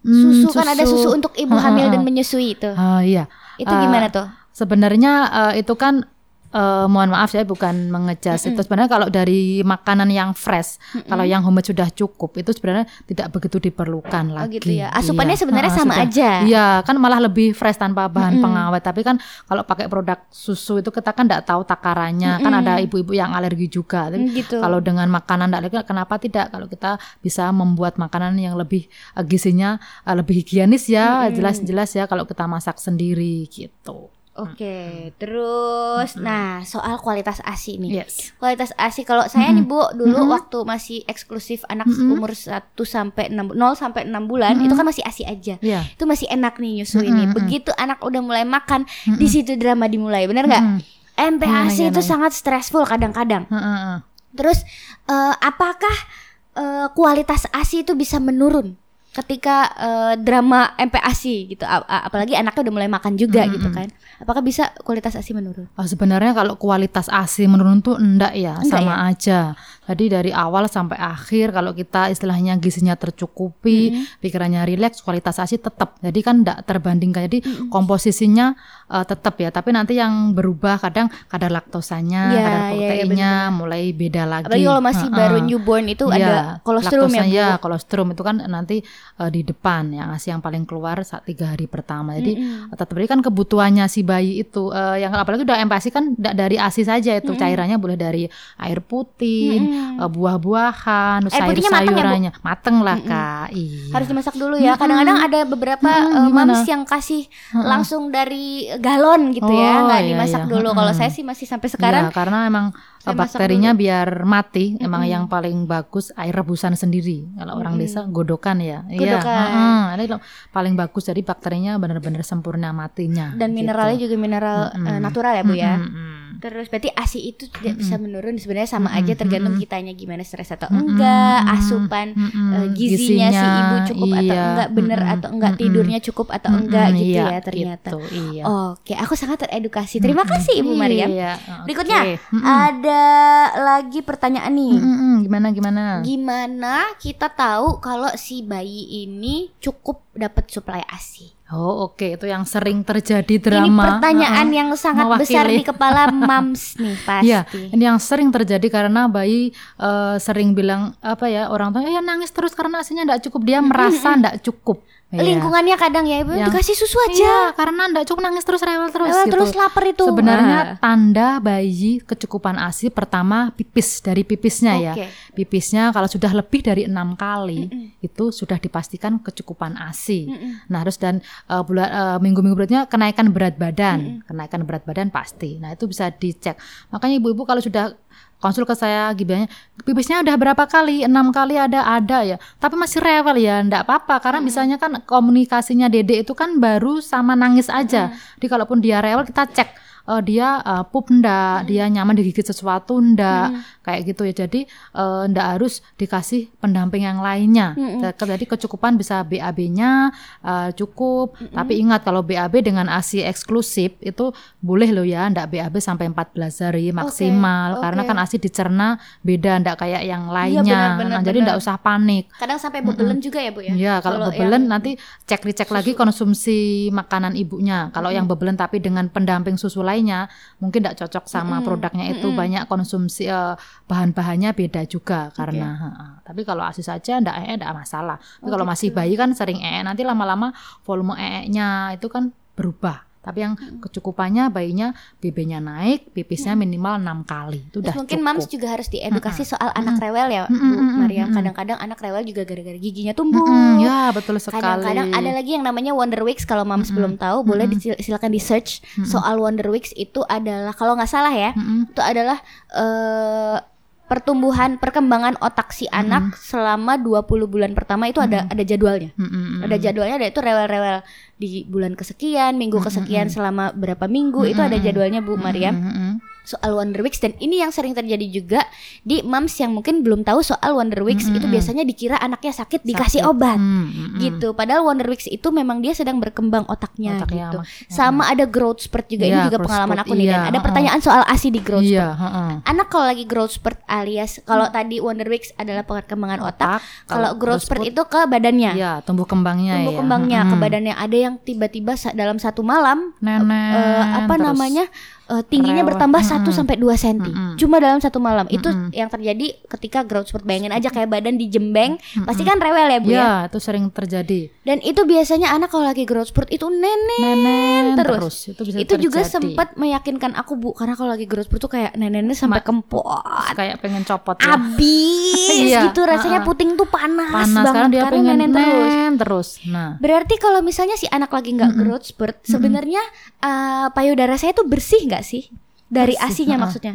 Hmm, 0.00 0.48
susu 0.48 0.56
kan 0.56 0.64
ada 0.64 0.80
susu 0.88 1.12
untuk 1.12 1.36
ibu 1.36 1.52
hamil 1.52 1.92
dan 1.92 2.00
menyusui 2.00 2.56
itu. 2.56 2.72
Ah, 2.72 3.04
iya. 3.04 3.28
Itu 3.60 3.68
Eh, 3.68 3.80
gimana 3.84 4.08
tuh? 4.08 4.24
Sebenarnya 4.56 5.12
eh, 5.28 5.60
itu 5.60 5.76
kan 5.76 6.08
eh, 6.50 6.86
mohon 6.86 7.08
maaf 7.08 7.30
saya 7.30 7.42
bukan 7.42 7.88
mengejas 7.88 8.42
itu 8.44 8.58
sebenarnya 8.58 8.90
kalau 8.90 9.06
dari 9.06 9.62
makanan 9.62 10.08
yang 10.08 10.30
fresh, 10.32 10.76
kalau 11.04 11.22
yang 11.22 11.40
homemade 11.40 11.66
sudah 11.66 11.88
cukup 11.88 12.34
itu 12.36 12.50
sebenarnya 12.50 12.84
tidak 13.04 13.30
begitu 13.30 13.56
diperlukan 13.60 14.24
Oh 14.28 14.36
lagi. 14.36 14.58
gitu 14.58 14.74
ya. 14.76 14.90
Asupannya 14.90 15.32
Iya. 15.32 15.40
sebenarnya 15.40 15.70
Ah, 15.70 15.78
sama 15.78 15.94
sudah. 15.94 16.06
aja. 16.06 16.30
Iya, 16.42 16.66
kan 16.82 16.94
malah 16.96 17.20
lebih 17.20 17.52
fresh 17.52 17.76
tanpa 17.76 18.06
bahan 18.06 18.38
pengawet. 18.38 18.80
Tapi 18.80 19.00
kan 19.00 19.16
kalau 19.44 19.62
pakai 19.62 19.86
produk 19.86 20.18
susu 20.28 20.78
itu 20.78 20.88
kita 20.88 21.10
kan 21.10 21.24
tidak 21.24 21.44
tahu 21.44 21.62
takarannya. 21.62 22.38
Kan 22.38 22.52
ada 22.52 22.78
ibu-ibu 22.78 23.12
yang 23.12 23.30
alergi 23.30 23.66
juga. 23.66 24.06
Tapi 24.06 24.20
Mm, 24.20 24.34
gitu. 24.34 24.56
Kalau 24.58 24.78
dengan 24.78 25.06
makanan 25.06 25.48
tidak 25.48 25.60
alergi, 25.60 25.78
kenapa 25.86 26.14
tidak? 26.16 26.46
Kalau 26.48 26.66
kita 26.66 26.90
bisa 27.20 27.48
membuat 27.50 27.94
makanan 27.96 28.34
yang 28.34 28.54
lebih 28.54 28.86
eh, 29.14 29.22
gizinya 29.22 29.76
eh, 30.02 30.14
lebih 30.14 30.42
higienis 30.42 30.86
ya, 30.86 31.30
jelas-jelas 31.30 31.90
ya 31.92 32.04
kalau 32.04 32.24
kita 32.24 32.44
masak 32.44 32.76
sendiri 32.76 33.46
gitu. 33.46 34.10
Oke, 34.46 35.10
terus 35.20 36.16
nah 36.16 36.64
soal 36.64 36.96
kualitas 37.02 37.42
ASI 37.44 37.76
nih. 37.76 38.04
Yes. 38.04 38.32
Kualitas 38.40 38.72
ASI 38.78 39.04
kalau 39.04 39.26
saya 39.28 39.52
nih 39.52 39.64
Bu 39.64 39.80
dulu 39.92 40.30
waktu 40.30 40.64
masih 40.64 40.98
eksklusif 41.04 41.66
anak 41.68 41.88
umur 41.90 42.32
1 42.32 42.72
sampai 42.72 43.28
6 43.28 43.56
0 43.56 43.58
sampai 43.76 44.08
6 44.08 44.30
bulan 44.30 44.56
itu 44.60 44.72
kan 44.72 44.86
masih 44.86 45.04
ASI 45.04 45.24
aja. 45.28 45.54
Iya. 45.60 45.84
Itu 45.92 46.04
masih 46.08 46.26
enak 46.30 46.56
nih 46.56 46.82
nyusu 46.82 47.04
ini. 47.04 47.28
Begitu 47.30 47.70
anak 47.76 48.00
udah 48.00 48.20
mulai 48.24 48.44
makan 48.48 48.88
di 49.06 49.26
situ 49.28 49.54
drama 49.60 49.86
dimulai. 49.86 50.24
Bener 50.24 50.48
nggak? 50.48 50.64
MPASI 51.20 51.92
itu 51.92 52.00
sangat 52.00 52.32
stressful 52.32 52.88
kadang-kadang. 52.88 53.44
Heeh, 53.52 53.60
heeh. 53.60 53.98
Terus 54.32 54.64
eh, 55.10 55.34
apakah 55.36 55.96
eh, 56.56 56.86
kualitas 56.96 57.44
ASI 57.52 57.84
itu 57.84 57.92
bisa 57.92 58.16
menurun 58.16 58.78
ketika 59.10 59.56
eh, 59.74 60.14
drama 60.22 60.74
MPASI 60.78 61.36
gitu? 61.50 61.64
Apalagi 61.66 62.38
anaknya 62.38 62.70
udah 62.70 62.74
mulai 62.74 62.90
makan 62.90 63.18
juga 63.18 63.42
gitu 63.50 63.66
kan. 63.74 63.90
Apakah 64.20 64.44
bisa 64.44 64.70
kualitas 64.84 65.16
ASI 65.16 65.32
menurun? 65.32 65.66
Oh, 65.74 65.86
sebenarnya 65.88 66.36
kalau 66.36 66.54
kualitas 66.60 67.08
ASI 67.08 67.48
menurun 67.48 67.80
tuh 67.80 67.96
enggak 67.96 68.36
ya, 68.36 68.60
Enggak 68.60 68.70
sama 68.70 68.94
aja. 69.08 69.56
Jadi 69.90 70.04
dari 70.06 70.30
awal 70.30 70.70
sampai 70.70 71.00
akhir 71.00 71.50
kalau 71.50 71.74
kita 71.74 72.12
istilahnya 72.14 72.54
gizinya 72.60 72.94
tercukupi, 72.94 74.06
pikirannya 74.22 74.62
rileks, 74.62 75.02
kualitas 75.02 75.40
ASI 75.42 75.58
tetap. 75.58 75.98
Jadi 75.98 76.20
kan 76.22 76.44
enggak 76.44 76.62
terbandingkan. 76.68 77.26
Jadi 77.26 77.38
komposisinya 77.72 78.54
eh, 78.90 79.04
tetap 79.06 79.34
ya, 79.38 79.54
tapi 79.54 79.70
nanti 79.70 79.96
yang 79.96 80.34
berubah 80.34 80.82
kadang 80.82 81.06
kadar 81.30 81.50
laktosanya, 81.54 82.22
Iya, 82.34 82.42
kadar 82.42 82.60
iya, 82.60 82.66
iya, 82.66 82.72
proteinnya 82.74 83.32
mulai 83.54 83.82
beda 83.94 84.22
lagi. 84.26 84.46
Apalagi 84.50 84.66
kalau 84.66 84.82
masih 84.82 85.06
Heeh. 85.08 85.18
baru 85.22 85.36
newborn 85.40 85.86
itu 85.86 86.04
ada 86.10 86.18
Iya, 86.18 86.40
kolostrum 86.66 87.10
ya, 87.14 87.24
ya, 87.24 87.48
kolostrum 87.62 88.08
itu 88.12 88.22
kan 88.26 88.36
nanti 88.50 88.82
eh, 89.16 89.30
di 89.30 89.40
depan 89.46 89.94
yang 89.94 90.10
ASI 90.10 90.34
yang 90.34 90.42
paling 90.42 90.66
keluar 90.66 91.00
saat 91.06 91.24
tiga 91.24 91.54
hari 91.54 91.70
pertama. 91.70 92.18
Jadi 92.18 92.36
tetap 92.70 92.90
jadi 92.90 93.08
kan 93.08 93.20
kebutuhannya 93.22 93.86
si 93.86 94.02
bayi 94.02 94.42
itu 94.42 94.74
eh, 94.74 95.06
yang 95.06 95.14
apalagi 95.14 95.46
udah 95.46 95.56
MPASI 95.64 95.88
kan 95.94 96.04
dari 96.18 96.56
ASI 96.58 96.82
saja 96.84 97.16
itu 97.16 97.32
cairannya 97.38 97.78
boleh 97.78 97.96
dari 97.96 98.26
air 98.58 98.80
putih, 98.82 99.56
eh, 99.96 100.10
buah-buahan, 100.10 101.30
Air 101.30 101.42
putihnya 101.46 101.70
mateng 101.70 101.94
ya, 101.94 101.94
sayur-sayurannya, 101.94 102.32
mateng 102.42 102.76
lah 102.82 102.98
kak. 103.00 103.48
Iya. 103.54 103.92
Harus 103.94 104.06
dimasak 104.10 104.34
dulu 104.36 104.54
ya. 104.58 104.74
Kadang-kadang 104.74 105.18
ada 105.20 105.40
beberapa 105.46 105.90
eh, 105.90 106.28
moms 106.30 106.64
yang 106.66 106.82
kasih 106.84 107.24
langsung 107.54 108.10
dari 108.10 108.66
galon 108.80 109.30
gitu 109.30 109.46
ya, 109.46 109.72
Oh, 109.76 109.86
nggak 109.86 110.00
iya, 110.00 110.08
dimasak 110.10 110.42
iya. 110.42 110.50
dulu. 110.50 110.68
Kalau 110.72 110.92
saya 110.92 111.08
sih 111.08 111.20
masih 111.20 111.44
sampai 111.44 111.68
sekarang 111.68 112.04
Iya, 112.04 112.12
karena 112.12 112.38
emang 112.44 112.66
eh, 113.00 113.12
bakterinya 113.12 113.70
biar 113.72 114.24
mati, 114.24 114.74
emang 114.76 115.04
yang 115.04 115.24
paling 115.26 115.64
bagus 115.64 116.10
air 116.14 116.32
rebusan 116.32 116.74
sendiri. 116.74 117.30
Kalau 117.34 117.56
orang 117.56 117.76
desa 117.76 118.04
godokan 118.04 118.58
ya. 118.58 118.82
Godokan. 118.82 119.22
Iya, 119.22 119.44
heeh. 119.46 119.82
Ini 119.94 120.04
lo- 120.08 120.22
paling 120.50 120.74
bagus 120.74 121.02
jadi 121.04 121.20
bakterinya 121.20 121.76
benar-benar 121.76 122.20
sempurna 122.22 122.70
matinya. 122.70 123.32
dan 123.32 123.52
mineralnya 123.52 123.96
juga 123.98 124.16
mineral 124.16 124.58
eh, 124.74 124.98
natural 124.98 125.32
ya, 125.32 125.42
Bu 125.42 125.54
ya. 125.54 125.74
Mm-mm. 125.76 126.19
Terus 126.40 126.72
berarti 126.72 126.88
ASI 126.90 127.20
itu 127.20 127.52
tidak 127.52 127.76
bisa 127.76 128.00
menurun 128.00 128.40
sebenarnya 128.40 128.70
sama 128.72 128.96
aja 128.96 129.12
tergantung 129.12 129.60
kitanya 129.60 129.92
gimana 129.92 130.24
stres 130.24 130.48
atau 130.48 130.72
enggak, 130.72 131.44
asupan 131.52 132.16
eh, 132.16 132.66
gizinya, 132.72 133.28
si 133.28 133.36
Gizinya, 133.36 133.60
ibu 133.60 133.76
cukup 133.92 134.08
atau 134.16 134.24
iya. 134.24 134.44
enggak, 134.48 134.68
bener 134.72 135.00
Mm-mm. 135.04 135.14
atau 135.20 135.28
enggak 135.36 135.52
tidurnya 135.60 135.98
cukup 136.00 136.26
atau 136.32 136.50
enggak 136.56 136.86
Mm-mm, 136.88 137.00
gitu 137.04 137.20
iya, 137.20 137.24
ya 137.28 137.40
ternyata. 137.44 137.88
gitu, 137.92 137.98
iya. 138.10 138.42
Oke, 138.48 138.92
aku 138.96 139.12
sangat 139.14 139.44
teredukasi. 139.44 140.00
Terima 140.00 140.24
kasih 140.24 140.64
Ibu 140.64 140.72
Mariam. 140.72 141.12
Iya, 141.12 141.36
oke. 141.36 141.64
Berikutnya 141.68 142.00
Mm-mm. 142.16 142.42
ada 142.42 143.02
lagi 143.60 144.00
pertanyaan 144.00 144.52
nih. 144.56 144.74
Mm-mm, 144.80 145.14
gimana 145.28 145.46
gimana? 145.52 145.82
Gimana 146.00 146.74
kita 146.96 147.28
tahu 147.28 147.84
kalau 147.84 148.08
si 148.16 148.40
bayi 148.40 149.04
ini 149.04 149.52
cukup 149.60 150.00
dapat 150.16 150.48
suplai 150.48 150.80
ASI? 150.88 151.39
Oh 151.50 151.84
oke 151.84 152.14
itu 152.14 152.26
yang 152.26 152.46
sering 152.46 152.80
terjadi 152.80 153.26
Ini 153.26 153.42
drama. 153.42 153.98
pertanyaan 153.98 154.46
Heeh. 154.46 154.54
yang 154.54 154.68
sangat 154.74 155.02
Mewakili. 155.02 155.22
besar 155.26 155.44
di 155.46 155.62
kepala 155.62 156.02
mams 156.30 156.78
nih 156.78 156.96
pasti. 157.02 157.26
Iya, 157.26 157.40
ini 157.74 157.82
yang 157.82 157.98
sering 157.98 158.30
terjadi 158.30 158.66
karena 158.66 159.06
bayi 159.06 159.50
eh, 159.76 160.16
sering 160.16 160.54
bilang 160.54 160.94
apa 161.00 161.26
ya 161.26 161.50
orang 161.50 161.70
tua 161.70 161.82
ya 161.82 161.98
nangis 161.98 162.30
terus 162.30 162.54
karena 162.54 162.78
asinya 162.78 163.02
enggak 163.02 163.26
cukup 163.26 163.42
dia 163.42 163.58
merasa 163.58 164.14
enggak 164.14 164.38
cukup. 164.40 164.78
Iya. 165.10 165.26
Lingkungannya 165.26 165.74
kadang 165.74 166.06
ya 166.06 166.22
ibu 166.22 166.38
Yang- 166.38 166.54
dikasih 166.54 166.76
susu 166.78 166.94
aja. 167.02 167.18
Iya, 167.18 167.38
karena 167.58 167.82
enggak 167.90 168.06
cukup 168.06 168.22
nangis 168.22 168.46
terus 168.46 168.62
rewel 168.62 168.94
terus 168.94 169.10
Lewat 169.10 169.26
gitu. 169.26 169.32
terus 169.34 169.50
lapar 169.58 169.84
itu. 169.84 170.04
Sebenarnya 170.06 170.78
tanda 170.78 171.42
bayi 171.42 171.98
kecukupan 171.98 172.54
ASI 172.54 172.94
pertama 172.94 173.50
pipis 173.50 173.98
dari 173.98 174.22
pipisnya 174.22 174.78
ya. 174.78 174.94
Oke. 174.94 175.10
Pipisnya 175.34 175.90
kalau 175.90 176.06
sudah 176.06 176.30
lebih 176.30 176.62
dari 176.62 176.86
enam 176.86 177.18
kali 177.18 177.66
itu 177.98 178.30
sudah 178.30 178.62
dipastikan 178.62 179.18
kecukupan 179.18 179.74
ASI. 179.74 180.30
Nah 180.70 180.86
terus 180.86 180.94
dan 180.94 181.18
eh, 181.46 181.62
bulan 181.66 181.88
eh, 181.90 182.18
minggu-minggu 182.22 182.54
berikutnya 182.54 182.86
kenaikan 182.86 183.34
berat 183.34 183.58
badan, 183.58 184.22
kenaikan 184.24 184.62
berat 184.62 184.86
badan 184.86 185.10
pasti. 185.10 185.58
Nah 185.58 185.74
itu 185.74 185.90
bisa 185.90 186.06
dicek. 186.08 186.54
Makanya 186.88 187.18
ibu-ibu 187.18 187.42
kalau 187.42 187.58
sudah 187.58 187.98
konsul 188.40 188.64
ke 188.64 188.72
saya 188.72 189.12
gibanya 189.12 189.46
pipisnya 189.84 190.24
udah 190.24 190.34
berapa 190.40 190.64
kali? 190.64 191.04
Enam 191.04 191.30
kali 191.30 191.60
ada 191.60 191.84
ada 191.84 192.24
ya? 192.24 192.36
Tapi 192.56 192.74
masih 192.74 192.98
rewel 193.04 193.36
ya 193.36 193.60
ndak 193.60 193.84
apa-apa 193.86 194.16
karena 194.24 194.40
misalnya 194.40 194.76
kan 194.80 194.98
komunikasinya 195.04 195.92
dede 195.92 196.24
itu 196.24 196.32
kan 196.32 196.56
baru 196.56 197.04
sama 197.04 197.36
nangis 197.36 197.68
aja. 197.68 198.10
Jadi 198.40 198.46
kalaupun 198.48 198.80
dia 198.80 199.04
rewel 199.04 199.28
kita 199.28 199.44
cek 199.46 199.89
eh, 200.10 200.22
dia 200.22 200.58
eh, 200.58 200.84
pup 200.84 201.06
ndak 201.08 201.64
dia 201.64 201.86
nyaman 201.86 202.12
digigit 202.12 202.42
sesuatu 202.42 202.98
ndak 202.98 203.54
kayak 203.80 204.00
gitu 204.04 204.22
ya. 204.24 204.34
Jadi 204.36 204.66
eh, 204.66 205.22
ndak 205.26 205.46
harus 205.52 205.80
dikasih 205.94 206.50
pendamping 206.56 207.04
yang 207.04 207.18
lainnya. 207.18 207.72
Ke- 208.12 208.28
jadi 208.28 208.44
kecukupan 208.44 208.94
bisa 208.94 209.22
BAB-nya 209.22 210.10
eh, 210.40 210.70
cukup. 210.72 211.34
Tapi 211.50 211.78
ingat 211.78 212.02
kalau 212.02 212.20
BAB 212.20 212.60
dengan 212.60 212.86
ASI 212.86 213.22
eksklusif 213.22 213.94
itu 214.00 214.30
boleh 214.58 214.90
loh 214.90 215.02
ya 215.02 215.26
ndak 215.26 215.46
BAB 215.48 215.78
sampai 215.78 216.08
14 216.08 216.36
hari 216.60 216.90
maksimal. 216.90 217.78
karena 217.80 218.02
oke. 218.02 218.08
kan 218.08 218.18
ASI 218.18 218.36
dicerna 218.36 218.88
beda 219.20 219.58
ndak 219.58 219.76
kayak 219.78 220.02
yang 220.02 220.26
lainnya. 220.28 220.62
benar, 220.64 220.90
benar, 220.96 221.08
Nah, 221.12 221.22
jadi 221.22 221.38
ndak 221.42 221.58
usah 221.58 221.76
panik. 221.76 222.30
Kadang 222.32 222.56
sampai 222.56 222.80
bebelen 222.80 223.18
juga 223.18 223.38
ya 223.38 223.50
bu 223.50 223.60
ya. 223.60 223.72
Iya, 223.72 223.94
kalau 223.98 224.18
Kalau 224.18 224.26
bebelen 224.30 224.62
yang- 224.62 224.70
nanti 224.70 224.90
cek 225.24 225.42
dicek 225.42 225.68
lagi 225.68 225.92
konsumsi 226.00 226.58
makanan 226.90 227.34
ibunya. 227.34 227.90
Kalau 227.90 228.08
yang 228.08 228.24
bebelen 228.24 228.54
tapi 228.54 228.78
dengan 228.78 229.06
pendamping 229.06 229.54
susu 229.54 229.80
lainnya, 230.00 230.32
mungkin 230.56 230.80
tidak 230.80 230.96
cocok 231.04 231.28
sama 231.28 231.60
produknya 231.60 232.08
itu 232.08 232.32
banyak 232.32 232.64
konsumsi 232.64 233.28
eh, 233.28 233.54
bahan-bahannya 233.84 234.56
beda 234.56 234.88
juga 234.88 235.28
karena. 235.36 235.76
heeh. 235.76 236.10
Tapi 236.24 236.40
kalau 236.48 236.64
ASI 236.64 236.80
saja 236.80 237.20
ndak 237.20 237.36
ee 237.44 237.60
ndak 237.60 237.76
masalah. 237.76 238.16
Tapi 238.16 238.48
kalau 238.48 238.64
gitu. 238.64 238.72
masih 238.72 238.88
bayi 238.96 239.14
kan 239.20 239.36
sering 239.36 239.60
ee 239.60 239.84
nanti 239.84 240.00
lama-lama 240.00 240.56
volume 240.88 241.12
ee-nya 241.20 241.92
itu 241.92 242.08
kan 242.08 242.32
berubah. 242.56 243.09
Tapi 243.20 243.38
yang 243.44 243.52
kecukupannya 243.84 244.48
bayinya 244.48 244.96
BB-nya 245.20 245.60
naik, 245.60 246.16
pipisnya 246.16 246.56
minimal 246.56 246.96
enam 246.96 247.20
kali. 247.20 247.60
Itu 247.68 247.84
udah 247.84 247.92
mungkin 247.92 248.16
cukup. 248.16 248.28
mams 248.32 248.44
juga 248.48 248.72
harus 248.72 248.88
diedukasi 248.88 249.44
soal 249.44 249.68
anak 249.76 250.00
rewel 250.00 250.28
ya, 250.32 250.48
Bu 250.48 250.56
Mm-mm, 250.56 251.04
Mariam. 251.04 251.28
Kadang-kadang 251.28 251.76
anak 251.76 252.00
rewel 252.00 252.24
juga 252.24 252.48
gara-gara 252.48 252.80
giginya 252.80 253.12
tumbuh. 253.12 253.44
Mm, 253.44 253.84
ya, 253.84 254.08
betul 254.16 254.40
sekali. 254.40 254.64
Kadang-kadang 254.64 255.12
ada 255.12 255.30
lagi 255.36 255.50
yang 255.52 255.64
namanya 255.68 255.92
Wonder 255.92 256.24
Weeks 256.24 256.48
kalau 256.48 256.64
mams 256.64 256.88
belum 256.88 257.20
tahu 257.20 257.44
boleh 257.44 257.68
silakan 258.00 258.32
di 258.32 258.40
search 258.40 258.80
soal 259.04 259.36
Wonder 259.36 259.68
Weeks 259.68 259.92
itu 259.92 260.24
adalah 260.24 260.72
kalau 260.72 260.96
nggak 260.96 261.10
salah 261.10 261.32
ya 261.32 261.52
Mm-mm. 261.52 261.92
itu 261.92 262.00
adalah 262.00 262.40
eh, 262.72 263.56
pertumbuhan 264.10 264.74
perkembangan 264.82 265.38
otak 265.38 265.70
si 265.70 265.86
anak 265.86 266.34
selama 266.34 266.98
20 266.98 267.30
bulan 267.46 267.78
pertama 267.78 268.10
itu 268.10 268.18
ada 268.18 268.42
ada 268.50 268.62
jadwalnya. 268.66 269.14
Mm-mm. 269.14 269.62
Ada 269.62 269.78
jadwalnya 269.78 270.18
ada 270.18 270.26
itu 270.26 270.42
rewel-rewel 270.42 271.06
di 271.38 271.62
bulan 271.70 271.94
kesekian, 271.94 272.58
minggu 272.58 272.82
kesekian 272.82 273.30
selama 273.30 273.70
berapa 273.70 274.10
minggu 274.10 274.50
itu 274.50 274.58
ada 274.58 274.74
jadwalnya 274.82 275.22
Bu 275.22 275.38
Mariam 275.38 275.78
Mm-mm. 275.78 276.12
Soal 276.42 276.72
Wonder 276.72 277.00
Weeks. 277.00 277.18
Dan 277.18 277.36
ini 277.36 277.58
yang 277.58 277.70
sering 277.70 277.92
terjadi 277.92 278.22
juga 278.24 278.60
di 279.00 279.20
moms 279.20 279.52
yang 279.54 279.70
mungkin 279.70 280.00
belum 280.00 280.22
tahu 280.22 280.40
soal 280.40 280.72
Wonder 280.72 281.00
Weeks. 281.00 281.26
Itu 281.26 281.46
biasanya 281.46 281.82
dikira 281.82 282.16
anaknya 282.16 282.52
sakit 282.54 282.82
dikasih 282.82 283.24
obat. 283.24 283.56
Hmm, 283.56 283.86
mm-mm. 283.86 284.18
gitu. 284.18 284.52
Padahal 284.52 284.82
Wonder 284.82 285.06
Weeks 285.06 285.24
itu 285.24 285.48
memang 285.48 285.78
dia 285.78 285.92
sedang 285.92 286.18
berkembang 286.18 286.64
otaknya, 286.66 287.18
Otaknya 287.18 287.46
gitu. 287.46 287.58
mak- 287.58 287.68
sama 287.88 288.22
ada 288.26 288.44
growth 288.44 288.80
spurt 288.80 289.06
juga. 289.06 289.24
Ini 289.24 289.32
Iya, 289.32 289.44
juga 289.46 289.58
pengalaman 289.60 289.94
spurt, 289.94 290.06
aku 290.06 290.12
nih 290.14 290.24
iya, 290.24 290.32
dan 290.32 290.40
ada 290.40 290.50
heeh. 290.50 290.62
pertanyaan 290.62 291.00
soal 291.00 291.22
ASI 291.24 291.48
di 291.48 291.60
growth 291.60 291.82
Iya, 291.82 292.06
spurt. 292.08 292.22
heeh. 292.22 292.50
anak 292.64 292.86
kalau 292.88 293.06
lagi 293.06 293.24
growth 293.24 293.52
spurt 293.52 293.78
alias 293.84 294.30
kalau 294.42 294.66
tadi 294.68 294.96
Wonder 294.98 295.26
Weeks 295.26 295.50
adalah 295.54 295.82
perkembangan 295.82 296.40
otak, 296.40 296.50
Otak, 296.50 296.80
kalau 297.06 297.30
growth 297.32 297.40
growth 297.40 297.62
spurt 297.62 297.82
itu 297.84 298.02
ke 298.02 298.20
badannya. 298.24 298.72
Iya, 298.72 298.92
tumbuh 299.02 299.24
kembangnya 299.24 299.74
tumbuh 299.76 299.92
ya. 299.92 299.98
kembangnya 299.98 300.40
ke 300.40 300.48
Mm-mm. 300.48 300.60
badannya. 300.60 300.94
Ada 300.94 301.16
yang 301.18 301.34
tiba-tiba 301.38 301.92
dalam 302.10 302.36
satu 302.36 302.60
malam 302.60 303.12
Nenek. 303.18 303.72
eh, 303.72 304.04
apa 304.18 304.34
terus. 304.34 304.44
namanya 304.44 304.84
eh, 305.30 305.42
tingginya 305.44 305.80
Rewel. 305.80 305.90
bertambah 305.94 306.20
Mm-mm. 306.20 306.44
1 306.44 306.58
sampai 306.58 306.74
2 306.74 306.90
cm. 306.96 307.18
Mm-mm. 307.22 307.54
Cuma 307.54 307.78
dalam 307.78 307.98
satu 307.98 308.18
malam. 308.18 308.44
Itu 308.46 308.66
Mm-mm. 308.66 308.90
yang 308.90 309.06
terjadi 309.06 309.46
ketika 309.68 310.02
growth 310.02 310.28
spurt. 310.28 310.42
Bayangin 310.42 310.70
aja 310.70 310.88
kayak 310.88 311.06
badan 311.08 311.36
dijembeng, 311.36 311.96
pasti 312.24 312.42
kan 312.42 312.58
rewel 312.58 312.88
ya, 312.88 312.98
Bu 312.98 313.08
ya. 313.08 313.16
Ya, 313.16 313.32
itu 313.46 313.58
sering 313.58 313.88
terjadi. 313.88 314.50
Dan 314.60 314.80
itu 314.80 314.98
biasanya 315.00 315.50
anak 315.50 315.68
kalau 315.68 315.84
lagi 315.84 316.02
growth 316.02 316.28
spurt 316.28 316.48
itu 316.48 316.66
nenek 316.66 317.20
Nenen 317.20 317.84
terus. 317.96 318.18
terus. 318.18 318.36
Itu 318.48 318.62
bisa 318.64 318.76
itu 318.78 318.94
juga 318.98 319.20
sempat 319.22 319.68
meyakinkan 319.74 320.34
aku 320.34 320.54
Bu 320.54 320.70
karena 320.72 320.92
kalau 320.92 321.10
lagi 321.10 321.24
growth 321.24 321.46
spurt 321.46 321.60
tuh 321.60 321.70
kayak 321.70 321.94
neneknya 321.94 322.34
sampai 322.34 322.60
kempot. 322.60 323.22
kayak 323.52 323.78
pengen 323.78 324.02
copot 324.02 324.34
ya. 324.36 324.56
Abis 324.56 325.48
Iya, 325.62 325.80
gitu 325.86 326.02
rasanya 326.02 326.40
uh-uh. 326.40 326.48
puting 326.48 326.74
tuh 326.74 326.86
panas, 326.86 327.30
Panas 327.30 327.52
banget 327.62 327.70
karena 327.70 327.88
dia 327.88 328.02
karena 328.02 328.12
pengen 328.12 328.36
nenen 328.36 328.52
terus. 328.52 329.18
terus. 329.20 329.48
Nah, 329.66 329.90
Berarti 330.00 330.34
kalau 330.36 330.60
misalnya 330.60 330.96
si 330.96 331.06
anak 331.06 331.28
lagi 331.28 331.52
nggak 331.52 331.72
growth 331.76 332.06
spurt, 332.06 332.40
sebenarnya 332.42 333.02
uh, 333.38 333.88
payudara 333.92 334.34
saya 334.34 334.50
tuh 334.50 334.64
bersih 334.64 335.04
nggak 335.04 335.19
sih 335.22 335.48
dari 335.90 336.14
asinya 336.16 336.56
maksudnya? 336.56 336.92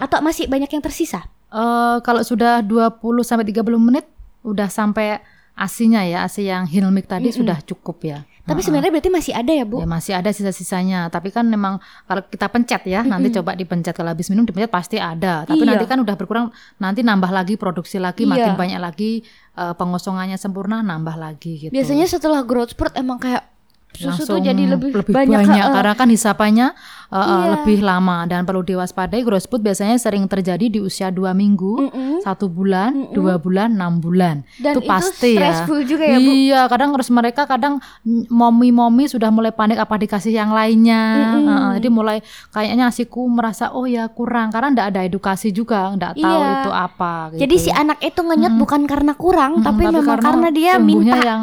Atau 0.00 0.24
masih 0.24 0.48
banyak 0.48 0.70
yang 0.72 0.82
tersisa? 0.82 1.28
Eh, 1.52 1.96
kalau 2.00 2.24
sudah 2.24 2.64
20 2.64 3.20
sampai 3.20 3.44
30 3.44 3.76
menit 3.76 4.08
udah 4.40 4.72
sampai 4.72 5.20
asinya 5.52 6.00
ya, 6.00 6.24
asi 6.24 6.48
yang 6.48 6.64
hilmik 6.64 7.04
tadi 7.04 7.28
sudah 7.28 7.60
cukup 7.60 8.00
ya. 8.00 8.18
Tapi 8.42 8.58
sebenarnya 8.64 8.90
berarti 8.90 9.12
masih 9.12 9.36
ada 9.36 9.52
ya 9.52 9.62
bu? 9.68 9.78
Ya 9.78 9.86
masih 9.86 10.16
ada 10.16 10.32
sisa-sisanya, 10.32 11.12
tapi 11.12 11.30
kan 11.30 11.46
memang 11.46 11.78
kalau 12.08 12.24
kita 12.26 12.48
pencet 12.48 12.82
ya, 12.88 13.04
nanti 13.04 13.30
coba 13.30 13.52
dipencet 13.54 13.94
kalau 13.94 14.10
habis 14.10 14.32
minum 14.32 14.48
dipencet 14.48 14.72
pasti 14.72 14.96
ada. 14.96 15.44
Tapi 15.46 15.62
Iya. 15.62 15.76
nanti 15.76 15.84
kan 15.84 16.00
udah 16.00 16.16
berkurang, 16.16 16.50
nanti 16.80 17.04
nambah 17.04 17.30
lagi 17.30 17.54
produksi 17.60 18.00
lagi, 18.02 18.24
Iya. 18.24 18.32
makin 18.32 18.52
banyak 18.56 18.80
lagi 18.80 19.22
eh, 19.52 19.74
pengosongannya 19.76 20.40
sempurna, 20.40 20.80
nambah 20.80 21.20
lagi 21.20 21.68
gitu. 21.68 21.72
Biasanya 21.76 22.08
setelah 22.08 22.40
growth 22.40 22.72
spurt 22.72 22.96
emang 22.96 23.20
kayak 23.20 23.52
susu 23.92 24.24
tuh 24.24 24.40
Langsung 24.40 24.48
jadi 24.48 24.62
lebih, 24.72 24.90
lebih 24.96 25.12
banyak, 25.12 25.38
banyak, 25.44 25.64
uh, 25.68 25.72
karena 25.76 25.94
kan 25.94 26.08
hisapannya 26.08 26.66
uh, 27.12 27.20
Iya. 27.22 27.46
lebih 27.54 27.78
lama 27.80 28.24
dan 28.24 28.42
perlu 28.42 28.64
diwaspadai 28.64 29.20
growth 29.20 29.44
spurt 29.44 29.60
biasanya 29.60 29.94
sering 29.94 30.24
terjadi 30.24 30.66
di 30.66 30.80
usia 30.80 31.08
dua 31.08 31.30
minggu 31.32 31.92
satu 32.18 32.48
bulan 32.48 33.12
dua 33.12 33.36
bulan 33.36 33.72
enam 33.72 33.98
bulan 33.98 34.40
Dan 34.56 34.74
itu 34.74 34.80
itu 34.80 34.88
pasti 34.88 35.32
ya 35.34 35.62
juga 35.82 36.04
ya, 36.04 36.16
Bu? 36.16 36.30
iya 36.30 36.60
kadang 36.66 36.90
harus 36.90 37.08
mereka 37.08 37.44
kadang 37.44 37.78
momi-momi 38.28 39.04
sudah 39.06 39.28
mulai 39.28 39.50
panik 39.50 39.76
apa 39.76 39.94
dikasih 39.96 40.32
yang 40.32 40.50
lainnya. 40.50 41.02
Uh, 41.32 41.38
uh, 41.42 41.70
jadi 41.76 41.88
mulai 41.88 42.18
kayaknya 42.48 42.88
asiku 42.88 43.26
merasa 43.26 43.70
oh 43.70 43.84
ya 43.84 44.08
kurang 44.08 44.48
karena 44.48 44.72
ndak 44.72 44.86
ada 44.88 45.00
edukasi 45.02 45.50
juga 45.50 45.92
ndak 45.92 46.14
tahu 46.14 46.30
Iya. 46.32 46.48
itu 46.56 46.70
apa 46.72 47.12
gitu. 47.30 47.40
Jadi 47.42 47.54
si 47.58 47.70
anak 47.70 47.98
itu 48.00 48.20
ngenyot 48.20 48.54
bukan 48.56 48.80
karena 48.84 49.12
kurang, 49.14 49.58
Mm-mm, 49.58 49.66
tapi, 49.66 49.82
memang 49.84 50.04
karena, 50.06 50.48
dia 50.50 50.72
tumbuhnya 50.76 51.12
minta 51.12 51.16
yang 51.20 51.40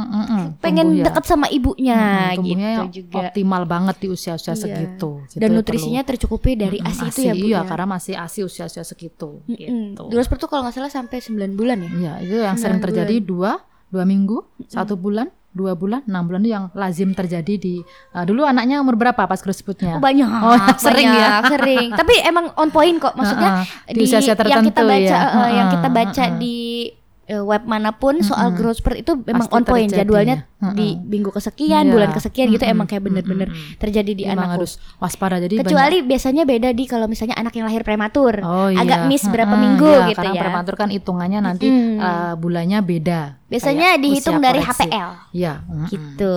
pengen 0.58 0.88
ya. 0.94 1.04
deket 1.06 1.24
sama 1.26 1.46
ibunya 1.48 2.34
tumbuhnya 2.34 2.40
gitu 2.40 2.80
yang 2.80 2.90
juga. 2.90 3.14
optimal 3.22 3.62
banget 3.66 3.96
di 4.00 4.08
usia-usia 4.10 4.48
Iya. 4.50 4.58
segitu. 4.58 5.12
Gitu 5.28 5.38
Dan 5.38 5.50
ya, 5.52 5.56
nutrisinya 5.60 6.00
perlu. 6.00 6.10
tercukupi 6.10 6.52
dari 6.54 6.78
Mm-mm, 6.78 6.90
ASI 6.90 7.06
itu 7.08 7.22
ya 7.22 7.34
bu 7.34 7.46
Iya, 7.46 7.56
ya. 7.56 7.62
karena 7.66 7.86
masih 7.90 8.14
ASI 8.16 8.40
usia-usia 8.42 8.82
segitu. 8.82 9.44
Mm-mm. 9.44 9.58
Gitu. 9.94 10.04
Growth 10.06 10.26
spurt 10.26 10.40
tuh 10.40 10.48
kalau 10.48 10.64
nggak 10.64 10.76
salah 10.76 10.90
sampai 10.90 11.20
9 11.20 11.36
bulan 11.54 11.78
ya. 11.80 11.90
Iya, 11.90 12.14
itu 12.22 12.36
yang 12.40 12.56
sering 12.56 12.80
terjadi 12.80 13.16
dua 13.20 13.60
dua 13.86 14.04
minggu, 14.04 14.46
satu 14.66 14.94
bulan, 14.94 15.28
dua 15.50 15.74
bulan, 15.74 16.06
enam 16.06 16.24
bulan 16.24 16.40
itu 16.40 16.52
yang 16.52 16.70
lazim 16.72 17.10
terjadi 17.10 17.58
di 17.58 17.82
uh, 18.12 18.22
dulu 18.22 18.46
anaknya 18.46 18.78
umur 18.78 18.94
berapa 18.96 19.18
pas 19.20 19.40
growth 19.40 19.58
spurtnya? 19.58 19.96
Oh, 19.96 20.00
banyak, 20.00 20.30
Oh, 20.30 20.54
sering 20.80 21.10
banyak, 21.10 21.42
ya? 21.42 21.50
sering. 21.50 21.88
Tapi 21.92 22.14
emang 22.22 22.54
on 22.54 22.70
point 22.70 22.96
kok. 22.96 23.14
Maksudnya 23.14 23.66
Heeh, 23.66 23.94
di 23.98 24.00
usia-usia 24.00 24.38
yang 24.38 24.62
kita 24.64 24.82
baca, 24.84 25.18
ya. 25.18 25.22
eh, 25.42 25.50
yang 25.52 25.68
kita 25.70 25.90
baca 25.90 26.24
heeh. 26.24 26.38
di 26.38 26.58
eh, 27.30 27.38
web 27.40 27.62
mana 27.64 27.94
pun 27.94 28.18
soal 28.20 28.50
growth 28.52 28.82
spurt 28.82 28.98
itu 28.98 29.14
memang 29.16 29.46
Pasti 29.46 29.54
on 29.54 29.64
point. 29.64 29.86
terjadi 29.86 30.02
Jadwalnya 30.02 30.36
ya. 30.42 30.74
di 30.74 30.88
Heeh. 30.92 31.06
minggu 31.06 31.30
kesekian, 31.30 31.86
Iya. 31.86 31.94
bulan 31.94 32.10
kesekian 32.10 32.48
gitu 32.50 32.60
Mm-mm, 32.60 32.74
emang 32.74 32.86
kayak 32.86 33.04
bener-bener 33.06 33.48
mm-mm. 33.48 33.78
terjadi 33.78 34.12
di 34.12 34.24
Memang 34.26 34.50
anakku. 34.50 34.56
harus 34.60 34.72
waspada 34.98 35.38
jadi 35.38 35.62
Kecuali 35.62 36.02
biasanya 36.02 36.44
beda 36.44 36.70
di 36.72 36.84
kalau 36.84 37.06
misalnya 37.06 37.38
anak 37.38 37.54
yang 37.54 37.64
lahir 37.64 37.82
prematur, 37.82 38.34
banyak, 38.36 38.50
oh, 38.50 38.68
iya. 38.68 38.82
agak 38.82 39.00
miss 39.06 39.24
berapa 39.24 39.48
Heeh, 39.48 39.62
minggu 39.62 39.88
iya, 39.88 40.08
gitu 40.08 40.18
karena 40.18 40.34
ya. 40.34 40.42
prematur 40.42 40.74
kan 40.76 40.90
hitungannya 40.90 41.40
nanti 41.40 41.68
Mm-mm. 41.68 41.96
uh, 41.98 42.34
bulannya 42.36 42.80
beda. 42.82 43.22
Biasanya 43.46 43.94
Kayak 43.94 44.02
dihitung 44.02 44.38
dari 44.40 44.60
koreksi. 44.60 44.86
HPL 44.86 45.10
Iya, 45.32 45.54
mm-mm. 45.62 45.88
gitu. 45.88 46.34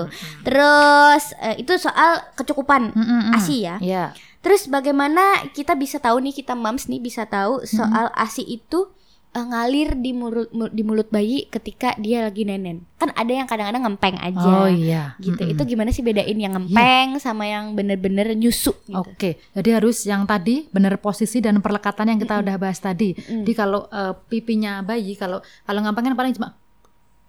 Terus 0.47 1.23
eh, 1.39 1.57
itu 1.57 1.73
soal 1.79 2.21
kecukupan 2.35 2.93
Mm-mm. 2.93 3.33
ASI 3.33 3.57
ya. 3.63 3.77
Iya. 3.79 4.05
Terus 4.39 4.67
bagaimana 4.67 5.23
kita 5.51 5.73
bisa 5.73 5.97
tahu 5.97 6.19
nih 6.21 6.35
kita 6.35 6.53
moms 6.53 6.87
nih 6.87 6.99
bisa 6.99 7.25
tahu 7.25 7.63
soal 7.65 8.11
ASI 8.13 8.43
itu 8.45 8.91
eh, 9.33 9.41
ngalir 9.43 9.97
di 9.97 10.13
mulut 10.13 10.53
mu- 10.53 10.69
di 10.69 10.81
mulut 10.81 11.09
bayi 11.09 11.45
ketika 11.47 11.97
dia 11.97 12.21
lagi 12.21 12.45
nenen. 12.45 12.85
Kan 12.95 13.11
ada 13.13 13.33
yang 13.33 13.45
kadang-kadang 13.45 13.83
ngempeng 13.83 14.17
aja. 14.17 14.45
Oh 14.47 14.69
iya. 14.69 15.17
Gitu. 15.17 15.35
Mm-mm. 15.35 15.53
Itu 15.53 15.63
gimana 15.65 15.89
sih 15.89 16.01
bedain 16.01 16.37
yang 16.37 16.53
ngempeng 16.53 17.17
sama 17.17 17.45
yang 17.45 17.73
bener-bener 17.73 18.33
nyusu 18.33 18.77
gitu. 18.85 19.01
Oke, 19.03 19.41
jadi 19.53 19.81
harus 19.81 20.05
yang 20.05 20.23
tadi 20.23 20.69
benar 20.69 20.97
posisi 20.97 21.41
dan 21.41 21.59
perlekatan 21.59 22.07
yang 22.07 22.21
kita 22.21 22.39
udah 22.39 22.57
bahas 22.57 22.77
tadi. 22.77 23.17
Jadi 23.17 23.53
kalau 23.53 23.89
eh, 23.89 24.13
pipinya 24.29 24.81
bayi 24.81 25.17
kalau 25.17 25.41
kalau 25.63 25.81
ngapain 25.81 26.05
kan 26.05 26.15
paling 26.15 26.33
cuma 26.33 26.55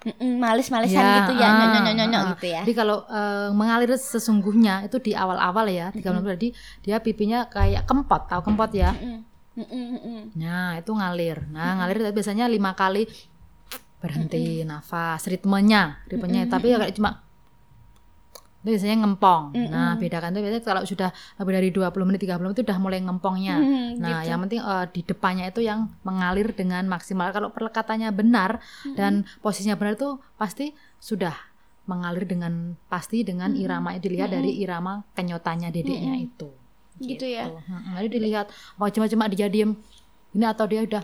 Mm-mm, 0.04 0.36
Males-malesan 0.36 1.00
Ya, 1.00 1.16
gitu 1.24 1.40
ya, 1.40 1.48
ah, 1.48 1.56
nyonyok-nyonyok 1.64 2.20
ah. 2.20 2.30
gitu 2.36 2.46
ya. 2.52 2.62
Jadi 2.68 2.74
kalau 2.76 3.08
eh, 3.08 3.50
mengalir 3.56 3.96
sesungguhnya 3.96 4.84
itu 4.84 5.00
di 5.00 5.16
awal-awal 5.16 5.72
ya, 5.72 5.96
30 5.96 6.04
menit 6.20 6.36
tadi 6.36 6.50
dia 6.84 7.00
pipinya 7.00 7.48
kayak 7.48 7.88
kempot, 7.88 8.28
tahu 8.28 8.44
kempot 8.44 8.68
ya? 8.76 8.92
Mm-mm, 8.92 9.24
mm-mm, 9.54 9.86
mm-mm. 9.98 10.20
Nah, 10.36 10.78
itu 10.78 10.92
ngalir. 10.92 11.46
Nah, 11.50 11.78
ngalir 11.78 12.04
tapi 12.04 12.16
biasanya 12.16 12.46
lima 12.46 12.74
kali 12.74 13.06
berhenti 14.00 14.68
nafas, 14.68 15.24
ritmenya, 15.26 16.04
ritmenya 16.12 16.44
tapi 16.46 16.76
ya 16.76 16.78
kayak 16.78 16.96
cuma 17.00 17.24
itu 18.64 18.80
biasanya 18.80 19.04
ngempong. 19.04 19.44
Nah, 19.68 20.00
bedakan 20.00 20.32
tuh 20.32 20.40
biasanya 20.40 20.64
kalau 20.64 20.84
sudah 20.88 21.12
lebih 21.36 21.52
dari 21.52 21.70
20 21.76 22.08
menit 22.08 22.24
30 22.24 22.40
menit 22.40 22.56
itu 22.56 22.64
udah 22.64 22.80
mulai 22.80 23.00
ngempongnya. 23.04 23.56
Hmm, 23.60 24.00
Nah, 24.00 24.24
gitu. 24.24 24.30
yang 24.32 24.40
penting 24.48 24.62
eh, 24.64 24.86
di 24.88 25.02
depannya 25.04 25.46
itu 25.52 25.60
yang 25.60 25.92
mengalir 26.08 26.48
dengan 26.56 26.88
maksimal. 26.88 27.36
Kalau 27.36 27.52
perlekatannya 27.52 28.08
benar 28.16 28.64
dan 28.96 29.28
posisinya 29.44 29.76
benar 29.76 30.00
itu 30.00 30.16
pasti 30.40 30.72
sudah 30.96 31.36
mengalir 31.84 32.24
dengan 32.24 32.80
pasti 32.88 33.28
dengan 33.28 33.52
irama 33.52 34.00
dilihat 34.00 34.32
dari 34.32 34.56
irama 34.64 35.04
kenyotannya 35.12 35.68
dedeknya 35.68 36.16
itu. 36.16 36.48
Gitu 36.96 37.26
ya. 37.26 37.48
Mm-mm. 37.48 37.94
Jadi 37.96 38.08
dilihat 38.12 38.48
cuma-cuma 38.78 39.26
dia 39.26 39.48
diem 39.48 39.74
ini 40.32 40.46
atau 40.46 40.66
dia 40.66 40.82
udah 40.82 41.04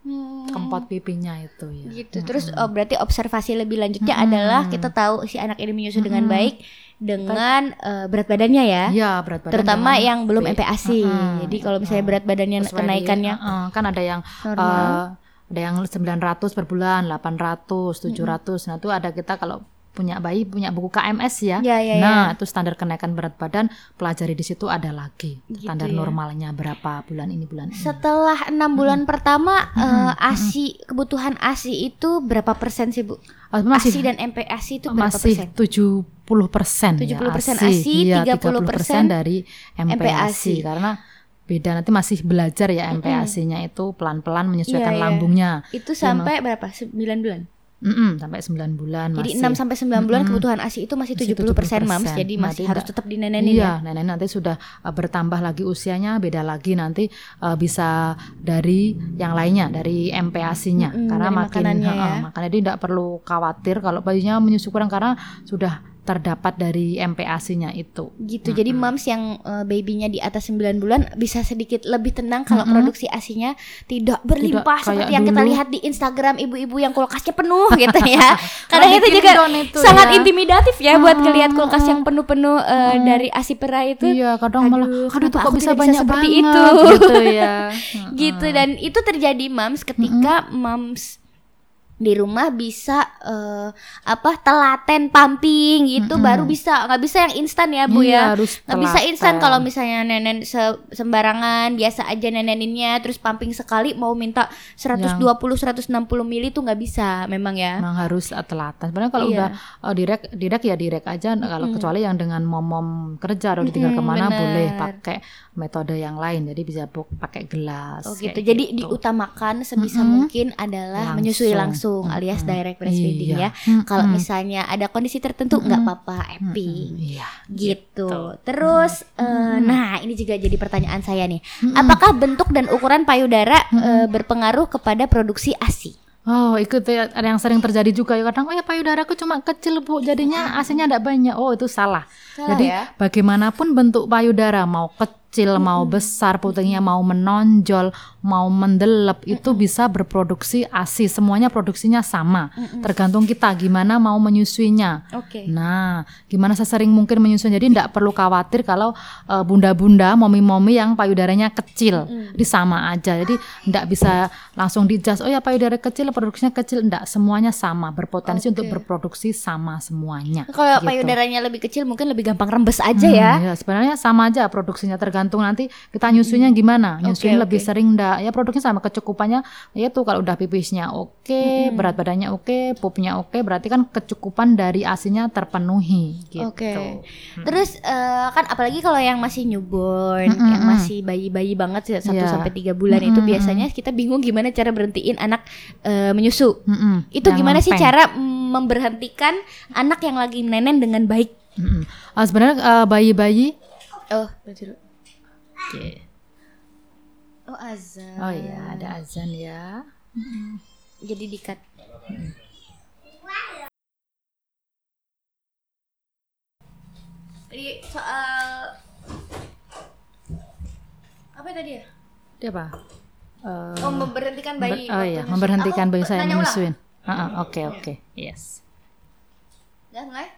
Hmm. 0.00 0.48
kempot 0.48 0.88
pipinya 0.88 1.36
itu 1.36 1.68
ya. 1.76 1.92
gitu 1.92 2.24
terus 2.24 2.48
oh, 2.50 2.64
berarti 2.66 2.96
observasi 2.96 3.52
lebih 3.52 3.76
lanjutnya 3.76 4.16
adalah 4.16 4.64
kita 4.64 4.88
tahu 4.88 5.28
si 5.28 5.36
anak 5.36 5.60
ini 5.60 5.76
menyusu 5.76 6.00
dengan 6.00 6.24
baik 6.24 6.56
dengan 6.96 7.76
eh, 7.76 8.08
berat 8.08 8.24
badannya 8.24 8.64
ya 8.64 8.84
Iya, 8.88 9.20
berat 9.20 9.44
badan 9.44 9.52
terutama 9.52 10.00
yang 10.00 10.24
belum. 10.24 10.48
MPASI 10.48 11.04
Mm-mm. 11.04 11.34
jadi 11.44 11.56
kalau 11.60 11.78
misalnya 11.78 12.04
berat 12.06 12.24
badannya 12.24 12.58
Sesuai 12.62 12.72
di- 12.72 12.80
kenaikannya 12.80 13.34
uh-uh, 13.34 13.64
kan 13.68 13.84
ada 13.84 14.00
yang 14.00 14.20
normal. 14.40 14.72
uh, 14.80 15.06
ada 15.52 15.60
yang 15.60 15.76
900 15.76 16.48
per 16.48 16.64
bulan, 16.64 17.00
800, 17.04 18.00
700. 18.00 18.72
Nah, 18.72 18.76
itu 18.78 18.88
ada 18.88 19.08
kita 19.10 19.36
kalau 19.36 19.60
punya 19.90 20.16
bayi 20.16 20.46
punya 20.46 20.70
buku 20.70 20.86
KMS 20.88 21.34
ya. 21.42 21.58
Ya, 21.60 21.82
ya, 21.82 21.98
nah, 21.98 22.30
itu 22.30 22.46
standar 22.46 22.74
kenaikan 22.74 23.12
berat 23.12 23.34
badan 23.34 23.66
pelajari 23.94 24.32
di 24.32 24.42
situ 24.42 24.70
ada 24.70 24.90
lagi. 24.90 25.42
Gitu 25.44 25.66
standar 25.66 25.90
ya. 25.90 25.96
normalnya 25.96 26.54
berapa 26.54 27.02
bulan 27.04 27.28
ini 27.28 27.44
bulan 27.44 27.68
ini. 27.68 27.76
setelah 27.76 28.46
enam 28.46 28.74
bulan 28.74 29.02
pertama 29.02 29.66
eh, 29.74 30.14
ASI 30.30 30.86
kebutuhan 30.86 31.34
ASI 31.36 31.90
itu 31.90 32.22
berapa 32.22 32.54
persen 32.54 32.90
sih 32.90 33.02
bu 33.02 33.18
Oh, 33.50 33.58
masih 33.66 33.90
ASI 33.90 34.00
dan 34.06 34.14
MPASI 34.30 34.72
itu 34.78 34.88
berapa 34.94 35.10
masih 35.10 35.34
persen 35.34 36.06
70 36.30 36.54
persen 36.54 36.92
70% 36.94 37.02
ya, 37.02 37.18
ASI, 37.66 37.94
Iya, 38.06 38.22
30% 38.38 39.10
dari 39.10 39.42
MPASI 39.74 39.98
MPASI. 39.98 40.54
karena 40.62 40.90
beda 41.44 41.70
nanti 41.74 41.90
masih 41.90 42.22
belajar 42.22 42.70
ya 42.70 42.94
MPASI-nya 42.94 43.66
itu 43.66 43.90
pelan-pelan 43.98 44.46
menyesuaikan 44.46 44.94
Iya, 44.94 44.98
iya. 44.98 45.02
lambungnya. 45.02 45.50
itu 45.74 45.98
sampai 45.98 46.38
berapa 46.38 46.62
9 46.70 46.94
bulan 46.94 47.50
Mm-mm, 47.80 48.20
sampai 48.20 48.44
9 48.44 48.76
bulan 48.76 49.08
jadi 49.16 49.30
masih. 49.40 49.52
6 49.56 49.56
sampai 49.56 49.76
9 49.80 50.04
bulan 50.04 50.20
Mm-mm. 50.20 50.28
kebutuhan 50.36 50.58
ASI 50.60 50.84
itu 50.84 50.94
masih 51.00 51.14
Masih 51.16 51.32
70 51.32 51.56
persen 51.56 51.80
mams 51.84 52.12
70%. 52.12 52.20
jadi 52.20 52.34
masih 52.36 52.44
Nanti 52.60 52.70
harus 52.70 52.84
tetap 52.84 53.04
dinenenin 53.08 53.56
ya 53.56 53.56
Iya, 53.56 53.72
nenek 53.80 54.04
nanti 54.04 54.26
sudah 54.28 54.56
uh, 54.56 54.92
bertambah 54.92 55.40
lagi 55.40 55.64
usianya, 55.64 56.20
beda 56.20 56.44
lagi 56.44 56.76
nanti 56.76 57.08
uh, 57.40 57.56
bisa 57.56 58.14
dari 58.36 58.92
yang 59.16 59.32
lainnya, 59.32 59.72
dari 59.72 60.12
MPASI-nya. 60.12 60.92
Mm-mm, 60.92 61.08
karena 61.08 61.26
dari 61.26 61.38
makin 61.40 61.48
makanannya 61.50 61.90
uh, 61.90 61.96
ya. 61.96 62.12
makanya 62.28 62.48
dia 62.52 62.60
tidak 62.60 62.78
perlu 62.78 63.08
khawatir 63.24 63.76
kalau 63.80 64.00
bayinya 64.04 64.36
menyusu 64.38 64.68
kurang 64.68 64.92
karena 64.92 65.16
sudah 65.42 65.80
terdapat 66.10 66.58
dari 66.58 66.98
MPASI-nya 66.98 67.70
itu. 67.78 68.10
gitu. 68.26 68.50
Jadi 68.50 68.74
moms 68.74 69.06
yang 69.06 69.38
uh, 69.46 69.62
babynya 69.62 70.10
di 70.10 70.18
atas 70.18 70.50
9 70.50 70.82
bulan 70.82 71.06
bisa 71.14 71.46
sedikit 71.46 71.86
lebih 71.86 72.18
tenang 72.18 72.42
kalau 72.42 72.66
produksi 72.66 73.06
asinya 73.06 73.54
tidak 73.86 74.18
berlimpah 74.26 74.82
kayak 74.82 75.06
seperti 75.06 75.12
yang 75.14 75.22
kita 75.22 75.40
dulu. 75.40 75.50
lihat 75.54 75.66
di 75.70 75.78
Instagram 75.86 76.34
ibu-ibu 76.42 76.76
yang 76.82 76.90
kulkasnya 76.90 77.30
penuh 77.30 77.70
gitu 77.86 78.00
ya. 78.10 78.34
Kadang 78.66 78.90
itu 78.98 79.06
juga 79.14 79.30
itu 79.54 79.78
sangat 79.78 80.06
ya. 80.10 80.16
intimidatif 80.18 80.74
ya 80.82 80.98
buat 80.98 81.16
ngelihat 81.22 81.54
kulkas 81.54 81.84
yang 81.86 82.02
penuh-penuh 82.02 82.58
uh, 82.58 82.94
dari 83.06 83.30
asi 83.30 83.54
pera 83.54 83.86
itu. 83.86 84.10
Iya, 84.10 84.34
kadang 84.42 84.66
malah 84.66 84.90
Aduh, 84.90 85.06
aduh 85.06 85.28
tuh 85.30 85.38
kok 85.38 85.52
tidak 85.54 85.60
bisa 85.60 85.72
banyak 85.78 86.02
seperti 86.02 86.28
banget? 86.28 86.42
itu? 86.42 86.64
gitu 86.90 87.14
ya. 87.22 87.54
gitu. 88.26 88.46
Dan 88.50 88.68
itu 88.80 88.98
terjadi 88.98 89.46
moms 89.46 89.86
ketika 89.86 90.50
moms 90.50 91.19
di 92.00 92.12
rumah 92.12 92.48
bisa 92.48 92.96
eh, 93.20 93.68
apa 94.04 94.30
telaten 94.40 95.06
pumping 95.06 95.84
gitu 95.86 96.16
Mm-mm. 96.16 96.24
baru 96.24 96.42
bisa 96.44 96.88
nggak 96.88 96.96
bisa 96.98 97.16
yang 97.22 97.34
instan 97.36 97.68
ya 97.70 97.84
bu 97.84 98.00
ya 98.00 98.08
Iya, 98.10 98.22
harus 98.32 98.56
nggak 98.62 98.80
bisa 98.80 98.98
instan 99.04 99.34
kalau 99.36 99.60
misalnya 99.60 100.00
nenen 100.02 100.40
se- 100.42 100.58
sembarangan 100.90 101.76
biasa 101.76 102.08
aja 102.08 102.26
neneninnya 102.26 102.98
terus 102.98 103.16
pumping 103.16 103.52
sekali 103.52 103.92
mau 103.92 104.10
minta 104.12 104.48
120 104.74 105.20
160 105.20 105.92
mili 106.24 106.48
tuh 106.48 106.62
nggak 106.62 106.80
bisa 106.80 107.08
memang 107.26 107.52
ya 107.54 107.76
Memang 107.78 108.00
harus 108.00 108.30
uh, 108.30 108.40
telaten. 108.40 108.88
Sebenarnya 108.88 109.10
kalau 109.10 109.26
Iya. 109.26 109.36
udah 109.36 109.48
uh, 109.82 109.92
direct 109.92 110.24
direct 110.32 110.64
ya 110.64 110.74
direct 110.74 111.06
aja. 111.06 111.30
Nah, 111.32 111.48
Kalau 111.50 111.68
kecuali 111.68 112.00
yang 112.00 112.14
dengan 112.14 112.40
mom-mom 112.42 112.88
kerja 113.16 113.52
atau 113.52 113.62
ditinggal 113.62 113.92
Mm-mm, 113.92 114.00
ke 114.00 114.10
mana 114.10 114.26
bener. 114.26 114.40
boleh 114.40 114.66
pakai 114.74 115.16
metode 115.54 115.94
yang 115.94 116.16
lain. 116.16 116.46
Jadi 116.46 116.62
bisa 116.62 116.88
pakai 116.88 117.44
gelas. 117.44 118.04
Oh 118.04 118.16
gitu. 118.16 118.34
Jadi 118.34 118.64
gitu. 118.70 118.88
diutamakan 118.88 119.62
sebisa 119.62 120.00
Mm-mm. 120.00 120.10
mungkin 120.16 120.46
adalah 120.56 121.12
Langsung. 121.12 121.16
menyusui 121.18 121.52
langsung 121.52 121.89
alias 122.06 122.40
Mm-mm. 122.40 122.50
direct 122.50 122.78
breastfeeding 122.78 123.30
Iya. 123.34 123.50
ya. 123.50 123.50
Kalau 123.82 124.04
Mm-mm. 124.04 124.16
misalnya 124.16 124.60
ada 124.64 124.86
kondisi 124.86 125.18
tertentu 125.18 125.58
nggak 125.58 125.70
Mm-mm. 125.76 125.90
apa-apa, 125.90 126.18
happy. 126.30 126.70
Mm-mm. 126.90 127.02
Iya. 127.16 127.28
Gitu. 127.46 128.12
Terus 128.42 129.02
eh, 129.14 129.24
Mm-mm. 129.24 129.66
nah 129.66 129.98
ini 129.98 130.14
juga 130.14 130.34
jadi 130.34 130.56
pertanyaan 130.56 131.00
saya 131.00 131.26
nih. 131.26 131.40
Mm-mm. 131.60 131.76
Apakah 131.76 132.10
bentuk 132.12 132.48
dan 132.50 132.66
ukuran 132.68 133.02
payudara 133.02 133.58
eh, 133.70 134.06
berpengaruh 134.06 134.66
kepada 134.68 135.06
produksi 135.06 135.52
ASI? 135.56 135.98
Oh, 136.20 136.54
itu 136.54 136.76
ya, 136.84 137.08
ada 137.10 137.32
yang 137.32 137.40
sering 137.40 137.64
terjadi 137.64 137.90
juga 137.90 138.12
ya 138.12 138.22
kadang 138.22 138.44
oh 138.44 138.52
ya 138.52 138.60
payudaraku 138.60 139.16
cuma 139.16 139.40
kecil 139.40 139.80
Bu, 139.80 140.04
jadinya 140.04 140.60
asinya 140.60 140.84
enggak 140.84 141.00
banyak. 141.02 141.32
Oh, 141.32 141.50
itu 141.50 141.64
salah. 141.64 142.04
Salah 142.36 142.54
Jadi 142.54 142.66
ya? 142.68 142.92
bagaimanapun 143.00 143.72
bentuk 143.72 144.04
payudara 144.04 144.68
mau 144.68 144.92
kecil, 144.94 145.16
mau 145.62 145.86
besar, 145.86 146.42
putingnya 146.42 146.82
mau 146.82 146.98
menonjol, 147.06 147.94
mau 148.20 148.50
mendelep 148.50 149.22
itu 149.30 149.54
bisa 149.54 149.86
berproduksi 149.86 150.66
ASI. 150.66 151.06
Semuanya 151.06 151.46
produksinya 151.46 152.02
sama. 152.02 152.50
Tergantung 152.82 153.22
kita 153.24 153.46
gimana 153.54 154.02
mau 154.02 154.18
menyusuinya. 154.18 155.06
Oke. 155.14 155.46
Nah, 155.46 156.02
gimana 156.26 156.58
sesering 156.58 156.90
mungkin 156.90 157.22
menyusui. 157.22 157.46
Jadi 157.54 157.70
tidak 157.70 157.94
perlu 157.94 158.10
khawatir 158.10 158.66
kalau 158.66 158.90
eh, 159.30 159.42
bunda-bunda, 159.46 160.18
momi-momi 160.18 160.74
yang 160.74 160.98
payudaranya 160.98 161.54
kecil. 161.54 162.10
Jadi 162.34 162.44
sama 162.44 162.90
aja. 162.90 163.14
Jadi 163.22 163.38
tidak 163.70 163.86
bisa 163.86 164.26
langsung 164.58 164.90
dijudge. 164.90 165.22
Oh 165.22 165.30
ya 165.30 165.38
payudara 165.38 165.78
kecil, 165.78 166.10
produksinya 166.10 166.50
kecil. 166.50 166.82
Tidak, 166.82 167.06
semuanya 167.06 167.54
sama. 167.54 167.94
Berpotensi 167.94 168.50
untuk 168.50 168.66
Oke. 168.66 168.82
berproduksi 168.82 169.30
sama 169.30 169.78
semuanya. 169.78 170.50
Kalau 170.50 170.82
Gitu. 170.82 170.86
payudaranya 170.90 171.38
lebih 171.44 171.60
kecil 171.62 171.86
mungkin 171.86 172.10
lebih 172.10 172.26
gampang 172.34 172.50
rembes 172.50 172.82
aja 172.82 173.06
ya. 173.06 173.32
Hmm, 173.38 173.46
ya, 173.46 173.54
sebenarnya 173.54 173.94
sama 173.94 174.26
aja 174.26 174.48
produksinya 174.50 174.98
tergantung 174.98 175.19
nanti 175.28 175.68
kita 175.92 176.08
nyusunya 176.08 176.48
gimana. 176.56 176.96
Nyusuin 177.04 177.36
Oke, 177.36 177.42
lebih 177.44 177.60
oke. 177.60 177.66
sering 177.68 177.86
enggak? 177.92 178.24
Ya 178.24 178.30
produknya 178.32 178.62
sama 178.64 178.80
kecukupannya 178.80 179.44
yaitu 179.76 180.00
kalau 180.06 180.24
udah 180.24 180.40
pipisnya 180.40 180.88
oke, 180.94 181.74
berat 181.76 181.98
badannya 181.98 182.32
oke, 182.32 182.80
pupnya 182.80 183.20
oke, 183.20 183.36
berarti 183.44 183.68
kan 183.68 183.84
kecukupan 183.90 184.56
dari 184.56 184.86
asinya 184.86 185.28
terpenuhi 185.28 186.24
gitu. 186.30 186.48
Oke. 186.48 187.04
Terus 187.44 187.76
eh, 187.82 188.28
kan 188.32 188.46
apalagi 188.46 188.80
kalau 188.80 188.96
yang 188.96 189.20
masih 189.20 189.44
newborn, 189.44 190.30
Mm-mm, 190.32 190.50
yang 190.54 190.62
mm. 190.64 190.70
masih 190.70 190.98
bayi-bayi 191.02 191.52
banget 191.58 192.00
satu 192.00 192.14
Iya. 192.14 192.30
sampai 192.30 192.54
tiga 192.54 192.72
bulan 192.72 193.02
itu 193.02 193.18
Mm-mm, 193.18 193.26
biasanya 193.26 193.66
kita 193.74 193.90
bingung 193.90 194.22
gimana 194.22 194.54
cara 194.54 194.70
berhentiin 194.70 195.18
anak 195.18 195.42
eh, 195.82 196.14
menyusu. 196.14 196.62
Mm-mm, 196.64 197.10
Itu 197.10 197.34
yang 197.34 197.38
gimana 197.42 197.58
sih 197.58 197.74
cara 197.74 198.14
mm, 198.14 198.54
memberhentikan 198.54 199.34
anak 199.74 200.00
yang 200.06 200.16
lagi 200.16 200.46
nenen 200.46 200.78
dengan 200.78 201.04
baik? 201.10 201.34
Mm-mm. 201.58 201.82
Ah, 202.14 202.24
sebenarnya 202.24 202.56
eh, 202.62 202.86
bayi-bayi 202.86 203.48
Oh, 204.10 204.26
berarti 204.42 204.74
Oke. 205.60 206.02
Oh, 207.46 207.58
azan. 207.58 208.16
Oh 208.16 208.32
iya, 208.32 208.56
ada 208.72 209.02
azan 209.02 209.30
ya. 209.30 209.82
Jadi 211.02 211.24
dikat. 211.26 211.58
Tadi 217.50 217.82
soal 217.82 218.78
apa 221.34 221.48
tadi 221.50 221.70
ya? 221.80 221.84
Dia 222.38 222.50
apa? 222.52 222.64
Eh, 223.40 223.74
Oh, 223.80 223.90
memberhentikan 223.90 224.60
member- 224.60 224.76
bayi. 224.76 224.86
oh 224.86 224.94
waktu 224.94 225.10
iya, 225.10 225.22
memberhentikan 225.24 225.86
bayi 225.88 226.04
saya 226.04 226.22
menyusuin. 226.22 226.74
Ah, 227.02 227.10
ah, 227.10 227.28
Oke, 227.42 227.64
oke. 227.66 227.92
Yes. 228.12 228.60
Udah 229.90 230.04
mulai? 230.06 230.28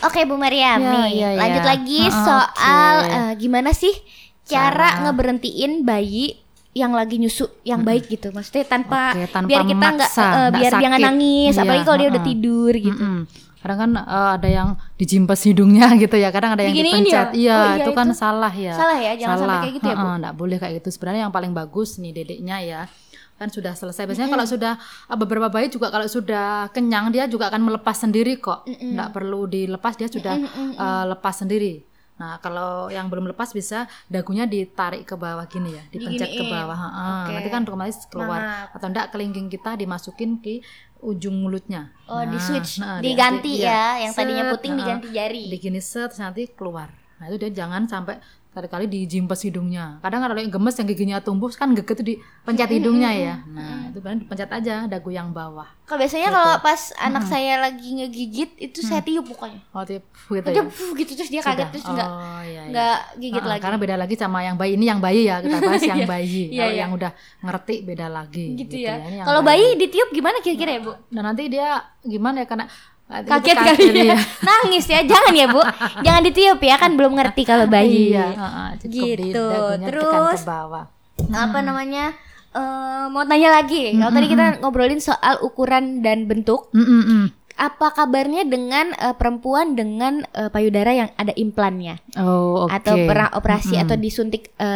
Oke 0.00 0.22
Bu 0.22 0.34
Mariam 0.34 0.78
Ya, 0.78 0.90
nih, 0.92 1.08
ya, 1.12 1.28
ya. 1.28 1.38
lanjut 1.38 1.64
lagi 1.64 2.00
Ah, 2.04 2.14
soal 2.20 2.94
oke. 3.00 3.10
eh, 3.10 3.32
gimana 3.36 3.70
sih 3.72 3.94
cara, 4.42 4.72
Cara. 4.88 5.02
ngeberhentiin 5.04 5.82
bayi 5.82 6.38
yang 6.72 6.92
lagi 6.92 7.18
nyusu 7.18 7.50
yang 7.62 7.82
baik 7.82 8.06
gitu, 8.08 8.30
maksudnya 8.30 8.62
tanpa, 8.64 9.10
Oke, 9.10 9.26
tanpa 9.26 9.48
biar 9.48 9.62
kita 9.64 9.86
nggak 9.90 10.10
nggak 10.10 10.50
biar 10.52 10.72
dia 10.72 10.86
nggak 10.86 10.92
sakit. 10.94 11.08
nangis, 11.10 11.52
Iya, 11.52 11.60
apalagi 11.60 11.82
kalau 11.82 11.98
dia 11.98 12.08
udah 12.08 12.14
ah, 12.14 12.22
ah. 12.22 12.30
tidur 12.30 12.72
gitu. 12.72 13.02
Mm-mm. 13.02 13.18
Kadang 13.58 13.78
kan 13.80 13.90
eh, 13.98 14.30
ada 14.32 14.48
yang 14.48 14.68
dijimpes 14.94 15.40
hidungnya 15.42 15.86
gitu 15.98 16.14
ya, 16.14 16.30
kadang 16.30 16.54
ada 16.54 16.62
yang 16.62 16.70
Diginiin 16.70 17.02
dipencet. 17.02 17.28
ya? 17.28 17.34
Iya, 17.34 17.56
Oh, 17.56 17.64
iya, 17.66 17.82
itu 17.82 17.90
kan 17.92 18.06
itu. 18.06 18.14
salah 18.14 18.52
ya. 18.54 18.72
Salah 18.72 18.96
ya, 18.96 19.12
jangan 19.12 19.36
sampai 19.36 19.58
kayak 19.58 19.74
gitu 19.74 19.86
ya, 19.88 19.96
Bu? 19.96 20.06
Nggak 20.14 20.34
boleh 20.36 20.56
kayak 20.56 20.74
gitu. 20.78 20.88
Sebenarnya 20.92 21.20
yang 21.20 21.34
paling 21.34 21.52
bagus 21.52 21.98
nih 21.98 22.12
dedeknya 22.14 22.56
ya 22.60 22.80
kan 23.38 23.48
sudah 23.48 23.72
selesai. 23.72 24.04
Biasanya 24.04 24.28
kalau 24.28 24.44
sudah 24.44 24.72
eh, 25.06 25.16
beberapa 25.16 25.46
bayi 25.46 25.66
juga 25.68 25.88
kalau 25.88 26.04
sudah 26.04 26.68
kenyang 26.68 27.08
dia 27.08 27.24
juga 27.24 27.48
akan 27.48 27.62
melepas 27.64 27.96
sendiri 27.96 28.36
kok. 28.36 28.66
Nggak 28.66 29.10
perlu 29.10 29.46
dilepas 29.46 29.94
dia 29.94 30.06
sudah 30.06 30.34
eh, 30.74 31.04
lepas 31.08 31.34
sendiri. 31.38 31.86
Nah 32.18 32.42
kalau 32.42 32.90
yang 32.90 33.06
belum 33.06 33.30
lepas 33.30 33.54
bisa 33.54 33.86
dagunya 34.04 34.42
ditarik 34.42 35.06
ke 35.06 35.14
bawah 35.14 35.46
gini 35.46 35.70
ya, 35.70 35.86
dipencet 35.86 36.26
ke 36.28 36.42
Diginiin. 36.42 36.50
bawah. 36.52 36.74
Heeh, 36.76 37.06
Oke. 37.14 37.30
Nanti 37.32 37.48
kan 37.48 37.60
otomatis 37.62 37.98
keluar 38.06 38.40
Mantap. 38.42 38.74
atau 38.74 38.86
enggak 38.90 39.06
kelingking 39.08 39.46
kita 39.46 39.70
dimasukin 39.74 40.42
ke 40.42 40.58
ujung 40.98 41.38
mulutnya. 41.38 41.94
Oh, 42.04 42.18
di 42.18 42.34
Nah, 42.34 42.42
switch, 42.42 42.82
nah, 42.82 42.98
di- 42.98 43.14
diganti 43.14 43.52
di- 43.54 43.62
ya, 43.62 43.70
iya. 43.94 44.02
yang 44.02 44.12
tadinya 44.12 44.50
puting 44.50 44.74
diganti 44.74 45.08
jari. 45.14 45.46
Di 45.46 45.56
gini 45.56 45.78
set 45.78 46.10
nanti 46.18 46.50
keluar. 46.50 46.90
Nah 47.18 47.30
itu 47.30 47.38
dia 47.38 47.50
jangan 47.56 47.86
sampai 47.86 48.18
kali-kali 48.48 48.84
dijimpes 48.86 49.40
hidungnya. 49.42 50.00
Kadang 50.00 50.18
kalau 50.20 50.34
yang 50.34 50.48
gemes 50.48 50.74
yang 50.74 50.86
giginya 50.86 51.18
tumbuh 51.18 51.46
kan 51.48 51.70
gege 51.72 51.92
tuh 51.92 52.02
dipencet 52.02 52.66
hidungnya 52.68 53.10
ya. 53.10 53.34
Nah 53.46 53.86
itu 53.86 53.98
kan 53.98 54.16
dipencet 54.16 54.48
aja 54.48 54.74
dagu 54.84 55.08
yang 55.08 55.30
bawah. 55.30 55.68
Kalau 55.84 55.98
biasanya 55.98 56.26
Gitu. 56.26 56.34
kalau 56.34 56.54
pas 56.58 56.80
anak 56.98 57.24
saya 57.24 57.54
lagi 57.58 57.88
ngegigit 57.94 58.50
itu 58.58 58.78
saya 58.80 59.00
tiup 59.00 59.24
pokoknya. 59.24 59.60
Oh 59.70 59.82
tiap 59.82 60.02
gitu 60.26 60.44
Dia 60.44 60.58
ya. 60.58 60.64
gitu 60.96 61.12
terus 61.14 61.30
dia 61.30 61.40
kaget 61.40 61.56
Sudah. 61.56 61.70
terus 61.70 61.84
enggak 61.86 62.08
Oh 62.08 62.42
iya. 62.42 62.62
iya. 62.66 62.88
gigit 63.14 63.40
Ah, 63.40 63.48
lagi. 63.48 63.60
Karena 63.62 63.78
beda 63.78 63.94
lagi 63.96 64.14
sama 64.14 64.38
yang 64.40 64.56
bayi 64.56 64.72
ini 64.74 64.84
yang 64.86 64.98
bayi 64.98 65.22
ya 65.24 65.38
kita 65.38 65.56
bahas 65.58 65.82
yang 65.82 66.02
bayi. 66.10 66.42
Iya, 66.48 66.58
Kalau 66.58 66.72
iya. 66.72 66.80
yang 66.80 66.90
udah 66.92 67.10
ngerti 67.40 67.74
beda 67.82 68.06
lagi. 68.08 68.44
gitu, 68.54 68.74
ya. 68.76 68.94
Ini 68.98 69.16
yang 69.18 69.26
Kalau 69.28 69.40
bayi 69.40 69.66
ditiup 69.76 70.08
gimana 70.10 70.36
kira-kira 70.38 70.70
ya, 70.72 70.80
Bu? 70.80 70.92
Dan 71.08 71.22
nanti 71.22 71.46
dia 71.46 71.68
gimana 72.00 72.42
ya 72.42 72.46
karena 72.46 72.66
Kaget 73.08 73.56
kali 73.56 73.84
ya. 74.04 74.16
Nangis 74.46 74.84
ya. 74.84 75.00
Jangan 75.02 75.32
ya, 75.32 75.46
Bu. 75.48 75.64
Jangan 76.00 76.22
ditiup 76.22 76.60
ya, 76.60 76.76
kan 76.76 76.92
belum 76.92 77.16
ngerti 77.16 77.42
kalau 77.42 77.64
bayi. 77.64 78.12
Iya, 78.12 78.26
heeh, 78.30 78.68
cukup 78.78 78.92
di 78.92 79.24
Gitu. 79.32 79.44
Terus 79.82 80.04
ke 80.36 80.46
bawah. 80.46 80.84
apa 81.26 81.58
namanya? 81.60 82.12
eh, 82.50 83.04
mau 83.06 83.24
tanya 83.24 83.52
lagi. 83.54 83.92
Kalau 83.92 84.08
tadi 84.10 84.26
kita 84.26 84.44
ngobrolin 84.58 84.98
soal 84.98 85.36
ukuran 85.40 86.00
dan 86.00 86.24
bentuk, 86.24 86.68
Mm, 86.70 86.80
mm, 86.80 87.02
mm. 87.04 87.24
apa 87.58 87.90
kabarnya 87.90 88.44
dengan 88.44 88.94
eh, 88.94 89.12
perempuan 89.12 89.72
dengan 89.72 90.22
eh, 90.30 90.46
payudara 90.46 90.94
yang 90.94 91.10
ada 91.12 91.34
implannya 91.34 91.98
Oh, 92.14 92.64
oke. 92.64 92.72
atau 92.72 92.94
pernah 93.02 93.28
operasi 93.32 93.74
atau 93.76 93.96
disuntik 93.96 94.54
eh, 94.54 94.68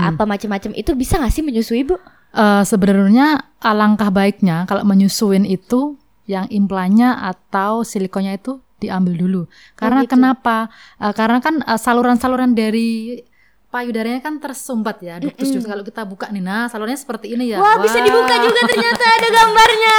apa 0.00 0.24
macam-macam 0.24 0.72
itu 0.72 0.90
bisa 0.94 1.18
nggak 1.18 1.30
sih 1.30 1.42
menyusui, 1.42 1.84
Bu? 1.84 2.00
Eh, 2.30 2.62
sebenarnya 2.64 3.44
alangkah 3.60 4.08
baiknya 4.08 4.64
kalau 4.64 4.82
menyusuin 4.82 5.44
itu 5.44 5.99
yang 6.30 6.46
implannya 6.46 7.10
atau 7.26 7.82
silikonnya 7.82 8.38
itu 8.38 8.62
diambil 8.78 9.14
dulu. 9.18 9.42
Karena 9.74 10.06
gitu. 10.06 10.14
kenapa? 10.14 10.70
Eh, 11.02 11.12
karena 11.12 11.42
kan 11.42 11.58
eh, 11.66 11.80
saluran-saluran 11.80 12.54
dari 12.54 13.18
payudaranya 13.70 14.18
kan 14.18 14.36
tersumbat 14.36 14.98
ya, 14.98 15.16
ductus 15.16 15.48
ductus. 15.48 15.64
Kalau 15.64 15.80
kita 15.80 16.02
buka 16.02 16.26
nih, 16.28 16.38
nah 16.38 16.66
salurannya 16.66 16.94
seperti 16.96 17.32
ini 17.32 17.50
ya. 17.50 17.58
Wah, 17.58 17.78
bisa 17.78 17.98
dibuka 17.98 18.34
juga 18.36 18.60
ternyata 18.64 19.04
ada 19.08 19.28
gambarnya. 19.36 19.96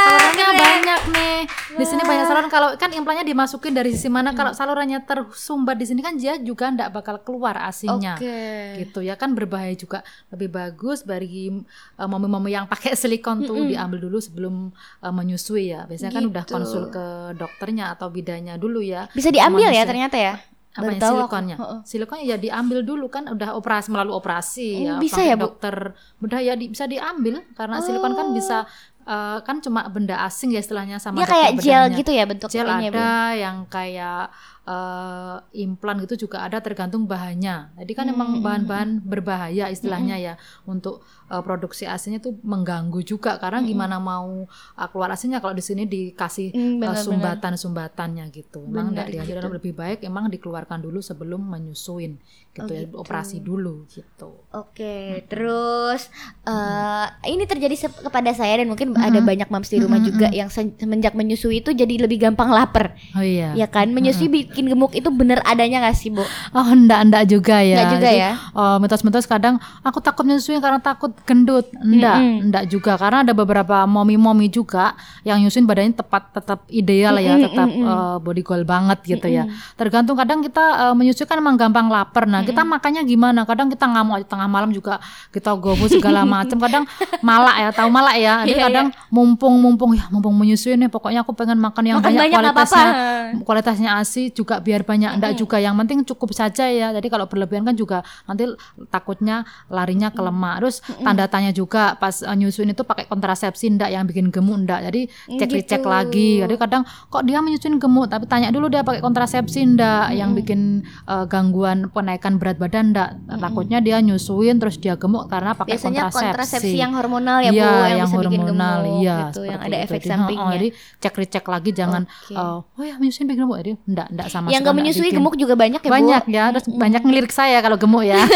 Salurannya 0.00 0.44
Keren. 0.46 0.58
banyak 0.58 1.00
nih. 1.10 1.38
Di 1.70 1.84
sini 1.84 2.02
banyak 2.02 2.24
saluran. 2.24 2.48
Kalau 2.48 2.68
kan 2.74 2.90
implannya 2.90 3.22
dimasukin 3.22 3.72
dari 3.72 3.90
sisi 3.90 4.08
mana? 4.08 4.32
Kalau 4.32 4.50
salurannya 4.50 5.00
tersumbat 5.00 5.76
di 5.76 5.84
sini 5.84 6.00
kan 6.00 6.16
dia 6.16 6.36
juga 6.36 6.68
ndak 6.68 6.90
bakal 6.90 7.16
keluar 7.20 7.56
asinya. 7.62 8.16
Oke. 8.16 8.80
gitu 8.80 9.00
ya 9.00 9.14
kan 9.14 9.32
berbahaya 9.32 9.72
juga 9.72 10.00
lebih 10.28 10.48
bagus 10.48 11.02
bagi 11.02 11.52
uh, 11.94 12.06
mami-mami 12.06 12.50
yang 12.50 12.64
pakai 12.66 12.92
silikon 12.94 13.44
tuh 13.44 13.62
diambil 13.62 14.00
dulu 14.00 14.18
sebelum 14.18 14.72
uh, 14.98 15.12
menyusui 15.12 15.68
ya 15.68 15.84
biasanya 15.84 16.12
kan 16.12 16.24
udah 16.26 16.42
Gitu. 16.42 16.52
konsul 16.52 16.84
ke 16.88 17.06
dokternya 17.36 17.92
atau 17.92 18.08
bidannya 18.08 18.56
dulu 18.56 18.80
ya 18.80 19.06
Bisa 19.10 19.28
diambil 19.28 19.68
ya 19.68 19.84
ternyata 19.84 20.16
ya. 20.16 20.34
Apa 20.70 20.82
Baru 20.82 20.92
ya, 20.92 21.00
tahu 21.00 21.10
aku. 21.10 21.18
silikonnya 21.26 21.56
silikonnya 21.82 22.24
ya 22.24 22.36
diambil 22.36 22.78
dulu 22.80 23.06
kan 23.06 23.26
udah 23.26 23.54
operasi 23.54 23.90
melalui 23.90 24.14
operasi 24.14 24.68
Oh, 24.76 24.82
ya 24.86 24.92
bisa 24.96 25.20
ya, 25.20 25.34
Bu? 25.34 25.50
dokter 25.50 25.74
bedah 26.16 26.40
ya 26.40 26.54
di- 26.54 26.70
bisa 26.70 26.86
diambil 26.86 27.42
karena 27.52 27.82
silikon 27.82 28.14
kan 28.14 28.26
bisa 28.30 28.58
uh, 29.02 29.38
kan 29.40 29.58
cuma 29.58 29.82
benda 29.88 30.22
asing 30.22 30.54
ya 30.54 30.62
istilahnya 30.62 30.96
Dia 30.96 31.04
sama 31.04 31.26
kayak 31.26 31.50
dokter 31.52 31.64
gel 31.64 31.84
gitu 31.96 32.10
ya 32.10 32.24
bentuk 32.24 32.48
gel 32.48 32.66
Bu? 32.66 32.86
ada 32.86 33.10
yang 33.34 33.66
kayak 33.66 34.30
eh, 34.62 35.36
implan 35.58 36.00
gitu 36.00 36.26
juga 36.26 36.42
ada 36.42 36.58
tergantung 36.58 37.04
bahannya. 37.04 37.74
Jadi 37.76 37.92
kan 37.92 38.06
emang 38.06 38.28
Hmm. 38.30 38.44
bahan-bahan 38.44 38.90
berbahaya 39.00 39.66
istilahnya 39.68 40.16
ya 40.16 40.34
untuk 40.64 41.00
eh, 41.26 41.40
produksi 41.40 41.84
asinya 41.84 42.18
tuh 42.18 42.36
mengganggu 42.42 43.00
juga 43.02 43.36
karena 43.36 43.62
gimana 43.62 43.96
mau 43.96 44.44
eh, 44.76 44.88
keluar 44.88 45.10
asinya 45.10 45.38
kalau 45.38 45.52
di 45.52 45.62
sini 45.62 45.84
dikasih 45.84 46.50
Hmm, 46.50 46.78
benar-benar. 46.78 47.02
sumbatan-sumbatannya 47.02 48.24
gitu. 48.30 48.62
Emang 48.64 48.92
Benar 48.92 49.06
enggak 49.08 49.26
gitu. 49.26 49.48
lebih 49.50 49.72
baik 49.72 49.98
emang 50.02 50.28
dikeluarkan 50.28 50.80
dulu 50.80 51.00
sebelum 51.00 51.40
menyusuin 51.40 52.18
gitu 52.50 52.62
Oh, 52.62 52.66
ya, 52.68 52.82
gitu. 52.82 52.96
operasi 52.98 53.38
dulu 53.38 53.86
gitu. 53.86 54.42
Oke, 54.50 55.22
terus 55.26 56.10
eh 56.42 57.06
ini 57.26 57.44
terjadi 57.44 57.74
kepada 58.00 58.30
saya 58.32 58.58
dan 58.58 58.68
mungkin 58.68 58.92
ada 58.92 59.20
banyak 59.20 59.46
mams 59.46 59.68
di 59.68 59.78
rumah 59.78 59.98
Mm-mm. 59.98 60.08
juga 60.08 60.28
yang 60.30 60.48
se- 60.48 60.74
semenjak 60.74 61.14
menyusui 61.14 61.60
itu 61.60 61.70
jadi 61.70 61.94
lebih 62.00 62.18
gampang 62.20 62.50
lapar, 62.50 62.98
Oh 63.14 63.22
iya. 63.22 63.54
ya 63.54 63.66
kan? 63.66 63.90
Menyusui 63.90 64.26
bikin 64.50 64.66
gemuk 64.66 64.90
itu 64.92 65.06
bener 65.08 65.38
adanya 65.42 65.78
nggak 65.80 65.94
sih, 65.94 66.10
Bu? 66.10 66.26
Oh 66.50 66.66
enggak 66.66 67.00
enggak 67.00 67.24
juga 67.24 67.62
ya. 67.62 67.76
Nggak 67.78 67.90
juga 67.94 68.08
Jadi, 68.08 68.20
ya? 68.20 68.32
oh, 68.52 68.76
mitos-mitos 68.76 69.24
kadang 69.24 69.54
aku 69.80 69.98
takut 69.98 70.26
nyusuin 70.26 70.58
karena 70.58 70.76
takut 70.76 71.14
gendut. 71.22 71.70
Enggak, 71.76 72.18
Mm-mm. 72.18 72.44
enggak 72.44 72.64
juga 72.66 72.92
karena 72.94 73.22
ada 73.22 73.30
beberapa 73.30 73.86
momi-momi 73.86 74.46
juga 74.46 74.92
yang 75.22 75.38
nyusuin 75.38 75.62
badannya 75.62 75.94
tepat 75.94 76.34
tetap 76.34 76.58
ideal 76.68 77.14
ya, 77.16 77.34
Mm-mm, 77.34 77.44
tetap 77.46 77.68
mm-mm. 77.68 77.86
eh, 77.86 78.16
body 78.18 78.42
goal 78.42 78.62
banget 78.64 78.98
gitu 79.06 79.26
ya. 79.26 79.46
Tergantung 79.74 80.14
kadang 80.14 80.40
kita 80.40 80.90
eh, 80.90 80.94
menyusui 80.94 81.24
kan 81.24 81.38
emang 81.38 81.54
gampang 81.54 81.86
lapar. 81.86 82.26
Nah, 82.26 82.42
kita 82.42 82.60
makannya 82.60 83.02
gimana? 83.04 83.46
Kadang 83.46 83.70
kita 83.70 83.86
ngamuk 83.86 84.18
aja 84.18 84.26
tengah 84.26 84.48
malam 84.50 84.70
juga 84.70 84.98
kita 85.30 85.54
gobo 85.54 85.86
segala 85.86 86.26
macam. 86.26 86.58
Kadang 86.58 86.84
malak 87.22 87.56
ya, 87.56 87.68
tahu 87.70 87.88
malak 87.88 88.16
ya. 88.16 88.34
Jadi 88.42 88.48
Iya, 88.50 88.66
kadang 88.66 88.86
mumpung-mumpung 89.08 89.94
ya 89.94 90.04
mumpung 90.10 90.34
menyusui 90.34 90.74
nih 90.74 90.88
pokoknya 90.88 91.22
aku 91.22 91.32
pengen 91.32 91.56
makan 91.56 91.82
yang 91.86 91.96
Makan 92.00 92.08
banyak, 92.08 92.20
banyak 92.26 92.34
kualitasnya 92.34 92.84
apa-apa. 92.90 93.44
kualitasnya 93.46 93.90
ASI 93.96 94.22
juga 94.40 94.56
biar 94.58 94.88
banyak 94.88 95.20
enggak 95.20 95.32
juga. 95.36 95.60
Yang 95.60 95.74
penting 95.84 95.98
cukup 96.08 96.30
saja 96.32 96.64
ya. 96.64 96.88
Jadi 96.96 97.12
kalau 97.12 97.28
berlebihan 97.28 97.68
kan 97.68 97.76
juga 97.76 98.00
nanti 98.24 98.48
takutnya 98.88 99.44
larinya 99.68 100.08
ke 100.08 100.20
lemak. 100.20 100.64
Terus 100.64 100.76
tanda 101.04 101.28
tanya 101.28 101.52
juga 101.52 101.94
pas 101.96 102.24
uh, 102.24 102.32
nyusuin 102.32 102.72
itu 102.72 102.80
pakai 102.80 103.04
kontrasepsi 103.04 103.68
enggak 103.68 103.92
yang 103.92 104.08
bikin 104.08 104.32
gemuk 104.32 104.64
enggak 104.64 104.80
jadi 104.88 105.00
cek 105.36 105.50
dicek 105.50 105.80
Gitu. 105.80 105.88
lagi. 105.88 106.30
Jadi 106.40 106.54
kadang 106.56 106.82
kok 107.08 107.22
dia 107.24 107.38
menyusuin 107.40 107.76
gemuk 107.76 108.06
tapi 108.08 108.24
tanya 108.24 108.48
dulu 108.48 108.68
dia 108.68 108.80
pakai 108.80 109.00
kontrasepsi 109.00 109.60
enggak 109.66 110.14
yang 110.14 110.32
bikin 110.32 110.80
uh, 111.04 111.24
gangguan 111.26 111.90
penaikan 111.90 112.40
berat 112.40 112.56
badan 112.56 112.94
enggak 112.94 113.10
takutnya 113.36 113.78
dia 113.80 113.98
nyusuin 114.00 114.56
terus 114.56 114.76
dia 114.76 114.94
gemuk 114.94 115.26
karena 115.26 115.52
pakai 115.52 115.74
Biasanya 115.76 116.08
kontrasepsi. 116.08 116.30
kontrasepsi 116.30 116.76
yang 116.76 116.92
hormonal 116.94 117.38
ya, 117.42 117.50
Bu, 117.50 117.56
Iya, 117.58 117.72
yang, 117.90 118.08
bisa 118.08 118.16
bikin 118.22 118.40
hormonal, 118.40 118.76
gemuk 118.80 119.00
iya, 119.02 119.16
gitu, 119.26 119.40
yang 119.44 119.60
ada 119.60 119.76
itu. 119.76 119.84
efek 119.88 120.00
Jadi, 120.00 120.06
oh, 120.06 120.12
sampingnya. 120.14 120.50
jadi 120.54 120.68
cek 121.00 121.14
dicek 121.20 121.44
lagi 121.48 121.70
jangan 121.72 122.02
Oke. 122.06 122.34
uh, 122.36 122.58
oh 122.62 122.84
ya 122.84 122.94
menyusuin 122.96 123.26
bikin 123.26 123.40
gemuk. 123.42 123.58
Jadi 123.60 123.72
enggak 123.88 124.06
enggak 124.12 124.28
sama 124.30 124.46
yang 124.54 124.62
gak 124.62 124.78
menyusui 124.78 125.10
bikin. 125.10 125.18
gemuk 125.18 125.34
juga 125.34 125.58
banyak 125.58 125.82
ya, 125.82 125.90
Bu? 125.90 125.96
banyak 125.98 126.22
ya 126.30 126.44
terus 126.54 126.66
banyak 126.70 127.02
ngelirik 127.02 127.34
saya 127.34 127.58
kalau 127.58 127.74
gemuk 127.74 128.06
ya 128.06 128.22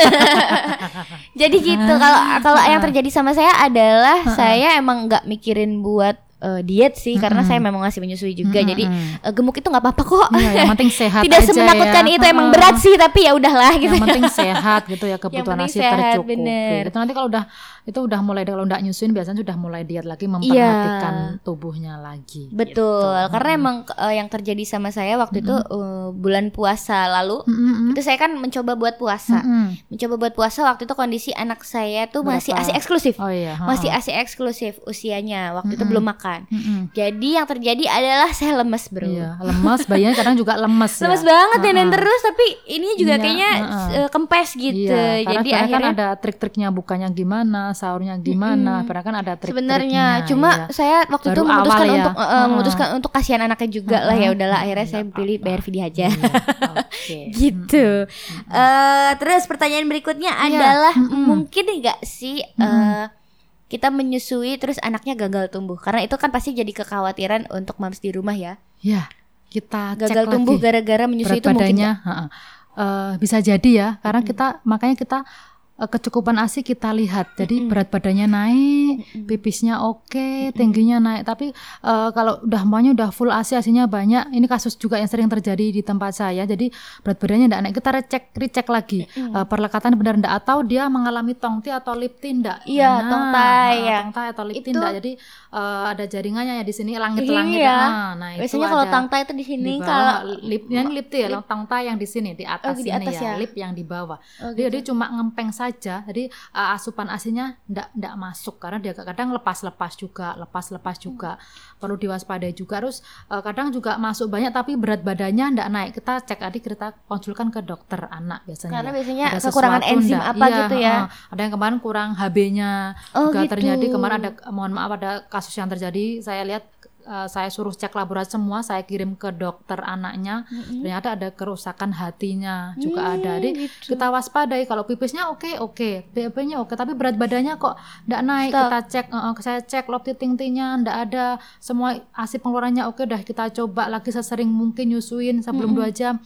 Jadi 1.35 1.57
gitu 1.67 1.93
kalau 1.99 2.21
kalau 2.39 2.61
yang 2.63 2.79
terjadi 2.79 3.11
sama 3.11 3.35
saya 3.35 3.51
adalah 3.59 4.23
saya 4.39 4.79
emang 4.79 5.11
nggak 5.11 5.27
mikirin 5.27 5.83
buat 5.83 6.15
eh, 6.39 6.61
diet 6.63 6.95
sih 6.95 7.19
karena 7.19 7.43
saya 7.43 7.59
memang 7.59 7.83
masih 7.83 7.99
menyusui 7.99 8.39
juga. 8.39 8.63
Mm-mm. 8.63 8.71
Jadi 8.71 8.85
eh, 9.19 9.33
gemuk 9.35 9.59
itu 9.59 9.67
nggak 9.67 9.83
apa-apa 9.83 10.03
kok. 10.07 10.29
Iya, 10.31 10.63
yang 10.63 10.71
penting 10.79 10.91
sehat 10.95 11.27
Tidak 11.27 11.41
aja 11.43 11.49
semenakutkan 11.51 12.05
ya. 12.07 12.15
itu 12.15 12.27
emang 12.31 12.49
berat 12.55 12.77
sih 12.79 12.95
tapi 12.95 13.27
ya 13.27 13.33
udahlah 13.35 13.75
gitu. 13.83 13.99
yang 13.99 14.07
penting 14.07 14.31
sehat 14.31 14.83
gitu 14.87 15.05
ya 15.11 15.19
kebutuhan 15.23 15.59
nasi 15.59 15.83
tercukupi 15.83 16.39
bener. 16.39 16.83
itu 16.87 16.99
nanti 17.03 17.13
kalau 17.19 17.27
udah 17.27 17.45
itu 17.85 17.99
udah 17.99 18.17
mulai 18.19 18.43
kalau 18.43 18.65
udah 18.65 18.79
nyusuin 18.79 19.11
biasanya 19.11 19.39
sudah 19.39 19.55
mulai 19.55 19.83
diet 19.83 20.03
lagi 20.03 20.25
memperhatikan 20.25 21.15
tubuhnya 21.41 21.97
lagi 21.97 22.47
Iya. 22.47 22.57
Betul, 22.57 23.05
gitu. 23.15 23.31
karena 23.31 23.51
emang 23.53 23.77
eh, 23.87 24.15
yang 24.15 24.27
terjadi 24.27 24.65
sama 24.65 24.89
saya 24.89 25.15
waktu 25.15 25.41
itu 25.41 25.53
eh, 25.53 26.09
bulan 26.11 26.49
puasa 26.49 27.05
lalu 27.11 27.45
Mm-mm. 27.45 27.93
itu 27.93 28.01
saya 28.01 28.17
kan 28.17 28.33
mencoba 28.35 28.73
buat 28.75 28.97
puasa. 28.97 29.39
Mm-mm. 29.39 29.77
Mencoba 29.89 30.15
buat 30.19 30.33
puasa 30.33 30.63
waktu 30.63 30.85
itu 30.85 30.95
kondisi 30.95 31.31
anak 31.31 31.63
saya 31.63 32.07
tuh 32.07 32.23
masih 32.23 32.53
Berapa? 32.53 32.65
ASI 32.65 32.73
eksklusif. 32.75 33.15
oh 33.17 33.29
iya. 33.29 33.55
Masih 33.59 33.89
ASI 33.89 34.13
eksklusif 34.15 34.81
usianya. 34.85 35.53
Waktu 35.53 35.73
itu 35.73 35.79
Mm-mm. 35.79 35.91
belum 35.91 36.05
makan. 36.07 36.41
Mm-mm. 36.49 36.79
Jadi 36.91 37.29
yang 37.33 37.45
terjadi 37.45 37.85
adalah 37.87 38.31
saya 38.31 38.57
lemes, 38.57 38.89
Bro. 38.89 39.07
iya 39.07 39.37
lemas 39.37 39.85
bayinya 39.85 40.15
kadang 40.15 40.35
juga 40.35 40.57
lemes 40.57 40.93
ya. 40.99 41.05
Lemes 41.05 41.23
banget 41.23 41.59
dan 41.61 41.75
Heeh. 41.77 41.91
terus 41.91 42.21
tapi 42.23 42.47
ini 42.71 42.89
juga 42.97 43.15
Iya, 43.15 43.21
kayaknya 43.21 43.51
eh, 43.95 44.09
kempes 44.09 44.49
gitu. 44.55 44.89
Iya, 44.91 45.23
Jadi 45.23 45.37
sebenarnya 45.45 45.59
akhirnya 45.61 45.83
kan 45.85 45.95
ada 45.95 46.07
trik-triknya 46.17 46.69
bukanya 46.71 47.09
gimana, 47.11 47.74
sahurnya 47.75 48.15
gimana, 48.23 48.87
karena 48.89 49.03
kan 49.03 49.15
ada 49.19 49.33
trik-triknya. 49.35 49.53
sebenarnya 49.55 50.05
cuma 50.25 50.51
iya. 50.51 50.73
saya 50.73 50.99
waktu 51.11 51.27
itu 51.35 51.43
Baru 51.43 51.51
memutuskan 51.51 51.85
awal 51.85 51.91
ya. 51.91 51.95
untuk 52.01 52.15
Heeh. 52.17 52.45
memutuskan 52.49 52.87
untuk 52.97 53.11
kasihan 53.13 53.43
anaknya 53.45 53.69
juga 53.69 53.99
lah 54.07 54.17
ya 54.17 54.29
udahlah 54.33 54.59
akhirnya 54.63 54.87
saya 54.89 55.05
pilih 55.05 55.37
bayar 55.43 55.61
video 55.61 55.83
aja. 55.85 56.07
Iya, 56.09 56.31
Oke. 56.81 57.19
gitu. 57.43 57.87
Eh 58.49 59.11
terus 59.21 59.43
pertanyaan 59.51 59.87
berikutnya 59.91 60.33
Iya, 60.33 60.57
adalah 60.57 60.95
mm-mm. 60.97 61.25
mungkin 61.29 61.65
nggak 61.69 62.01
sih 62.07 62.41
eh, 62.41 63.05
kita 63.69 63.91
menyusui 63.91 64.57
terus 64.57 64.79
anaknya 64.81 65.19
gagal 65.19 65.51
tumbuh 65.51 65.77
karena 65.77 66.07
itu 66.07 66.15
kan 66.15 66.31
pasti 66.31 66.55
jadi 66.55 66.71
kekhawatiran 66.71 67.51
untuk 67.53 67.77
mams 67.83 67.99
di 67.99 68.15
rumah 68.15 68.39
ya. 68.39 68.57
Ya, 68.81 69.11
kita 69.51 69.99
cek 69.99 70.09
Gagal 70.09 70.25
tumbuh 70.31 70.57
gara-gara 70.63 71.05
menyusui 71.11 71.43
itu 71.43 71.51
mungkin. 71.51 71.77
Eh, 72.75 73.13
bisa 73.23 73.39
jadi 73.39 73.71
ya 73.71 73.89
karena 74.03 74.27
kita 74.27 74.59
makanya 74.67 74.99
kita 74.99 75.19
kecukupan 75.75 76.39
ASI 76.39 76.63
kita 76.63 76.95
lihat. 76.95 77.35
Jadi 77.35 77.67
berat 77.67 77.91
badannya 77.91 78.31
naik 78.31 78.95
pipisnya 79.27 79.83
oke 79.83 80.55
tingginya 80.55 81.03
naik. 81.03 81.27
Tapi 81.27 81.51
eh, 81.83 82.09
kalau 82.15 82.39
udah 82.47 82.63
semuanya 82.63 82.91
udah 82.95 83.11
full 83.11 83.29
ASI 83.29 83.59
asinya 83.59 83.91
banyak. 83.91 84.31
Ini 84.31 84.47
kasus 84.47 84.79
juga 84.79 85.03
yang 85.03 85.11
sering 85.11 85.27
terjadi 85.27 85.75
di 85.75 85.83
tempat 85.83 86.15
saya. 86.15 86.47
Jadi 86.47 86.71
berat 87.03 87.19
badannya 87.19 87.47
tidak 87.51 87.61
naik. 87.67 87.75
Kita 87.75 87.91
recek 87.91 88.25
recek 88.39 88.67
lagi. 88.71 89.01
Eh, 89.11 89.45
perlekatan 89.51 89.99
benar 89.99 90.15
enggak 90.15 90.35
atau 90.39 90.63
dia 90.63 90.87
mengalami 90.87 91.35
tongti 91.35 91.75
atau 91.75 91.99
lip 91.99 92.23
tindak 92.23 92.63
Iya, 92.65 93.03
tongtai, 93.11 93.75
ya. 93.83 93.99
tongtai 94.07 94.27
atau 94.31 94.45
lip 94.47 94.63
Itu- 94.63 94.71
tindak 94.71 94.91
jadi 95.03 95.13
eh, 95.51 95.85
ada 95.91 96.05
jaringannya 96.07 96.63
ya 96.63 96.65
di 96.65 96.75
sini 96.75 96.95
langit-langit. 96.95 97.59
Iya. 97.67 97.75
Ah, 97.75 98.11
nah 98.15 98.31
itu 98.39 98.47
Biasanya 98.47 98.69
kalau 98.71 98.85
tangta 98.87 99.17
itu 99.19 99.33
di 99.35 99.45
sini 99.45 99.71
di 99.75 99.83
kalau 99.83 100.15
bawah. 100.23 100.39
Lipnya 100.45 100.81
ini 100.87 100.93
lip 100.95 101.07
tuh 101.11 101.19
ya 101.19 101.29
tong 101.43 101.67
tai 101.67 101.91
yang 101.91 101.99
di 101.99 102.07
sini 102.07 102.31
di 102.39 102.45
atas 102.47 102.79
di 102.79 102.91
ini 102.91 103.11
atas 103.11 103.15
ya, 103.19 103.35
ya. 103.35 103.41
lip 103.43 103.53
yang 103.59 103.75
di 103.75 103.83
bawah. 103.83 104.19
Oh, 104.39 104.53
dia 104.55 104.71
dia 104.71 104.83
cuma 104.87 105.11
ngempeng 105.11 105.51
saja 105.51 105.64
jadi 105.73 106.25
uh, 106.51 106.75
asupan 106.75 107.07
asinya 107.07 107.57
ndak 107.65 107.95
ndak 107.95 108.15
masuk 108.15 108.59
karena 108.59 108.77
dia 108.79 108.93
kadang 108.93 109.31
lepas-lepas 109.31 109.95
juga 109.95 110.37
lepas-lepas 110.37 110.97
juga 110.99 111.39
perlu 111.77 111.95
diwaspadai 111.95 112.51
juga 112.51 112.81
terus 112.81 113.01
uh, 113.29 113.41
kadang 113.41 113.69
juga 113.69 113.97
masuk 113.97 114.29
banyak 114.29 114.51
tapi 114.51 114.75
berat 114.75 115.01
badannya 115.01 115.55
ndak 115.55 115.69
naik 115.69 115.91
kita 115.95 116.21
cek 116.21 116.41
tadi 116.41 116.59
kita 116.59 116.93
konsulkan 117.05 117.49
ke 117.49 117.61
dokter 117.61 118.05
anak 118.07 118.43
biasanya 118.45 118.73
Karena 118.75 118.91
ya. 118.91 118.95
biasanya 118.95 119.27
Ada 119.29 119.41
kekurangan 119.43 119.83
enzim 119.87 120.17
ndak? 120.17 120.29
apa 120.29 120.45
Iya, 120.45 120.57
gitu 120.59 120.77
ya. 120.77 120.95
heeh. 120.95 121.07
ada 121.31 121.41
yang 121.41 121.53
kemarin 121.53 121.77
kurang 121.79 122.11
HB-nya 122.15 122.73
Oh, 123.13 123.31
juga 123.31 123.41
gitu. 123.43 123.53
terjadi 123.55 123.87
kemarin 123.89 124.17
ada 124.19 124.31
mohon 124.51 124.73
maaf 124.73 124.91
ada 124.93 125.23
kasus 125.25 125.55
yang 125.55 125.69
terjadi 125.69 126.19
saya 126.21 126.43
lihat 126.43 126.65
uh, 127.07 127.29
saya 127.29 127.49
suruh 127.53 127.73
cek 127.73 127.93
laboratorium 127.93 128.33
semua 128.35 128.59
saya 128.65 128.83
kirim 128.83 129.15
ke 129.15 129.31
dokter 129.31 129.79
anaknya. 129.81 130.49
Ternyata 130.51 131.15
ada 131.15 131.29
kerusakan 131.31 131.95
hatinya 131.95 132.75
juga 132.81 133.15
ada. 133.15 133.39
Jadi 133.39 133.69
gitu. 133.69 133.95
kita 133.95 134.11
waspadai 134.11 134.65
kalau 134.65 134.89
pipisnya 134.89 135.29
oke 135.31 135.61
oke. 135.61 136.11
BAB-nya 136.13 136.61
oke 136.61 136.75
tapi 136.75 136.97
berat 136.97 137.17
badannya 137.21 137.55
kok 137.61 137.77
ndak 138.09 138.23
naik. 138.25 138.53
Stop. 138.53 138.65
kita 138.65 138.79
cek 138.91 139.07
uh, 139.13 139.17
uh, 139.31 139.33
saya 139.41 139.61
cek 139.63 139.87
lop 139.89 140.03
titing-tingnya 140.05 140.81
ndak 140.81 140.97
ada. 141.11 141.27
Semua 141.61 141.97
asi 142.17 142.41
pengeluarannya 142.41 142.89
oke 142.89 143.05
udah 143.05 143.21
kita 143.23 143.53
coba 143.53 143.87
lagi 143.87 144.11
sesering 144.11 144.49
mungkin 144.49 144.97
nyusuin 144.97 145.45
sebelum 145.45 145.77
dua 145.77 145.93
jam. 145.93 146.19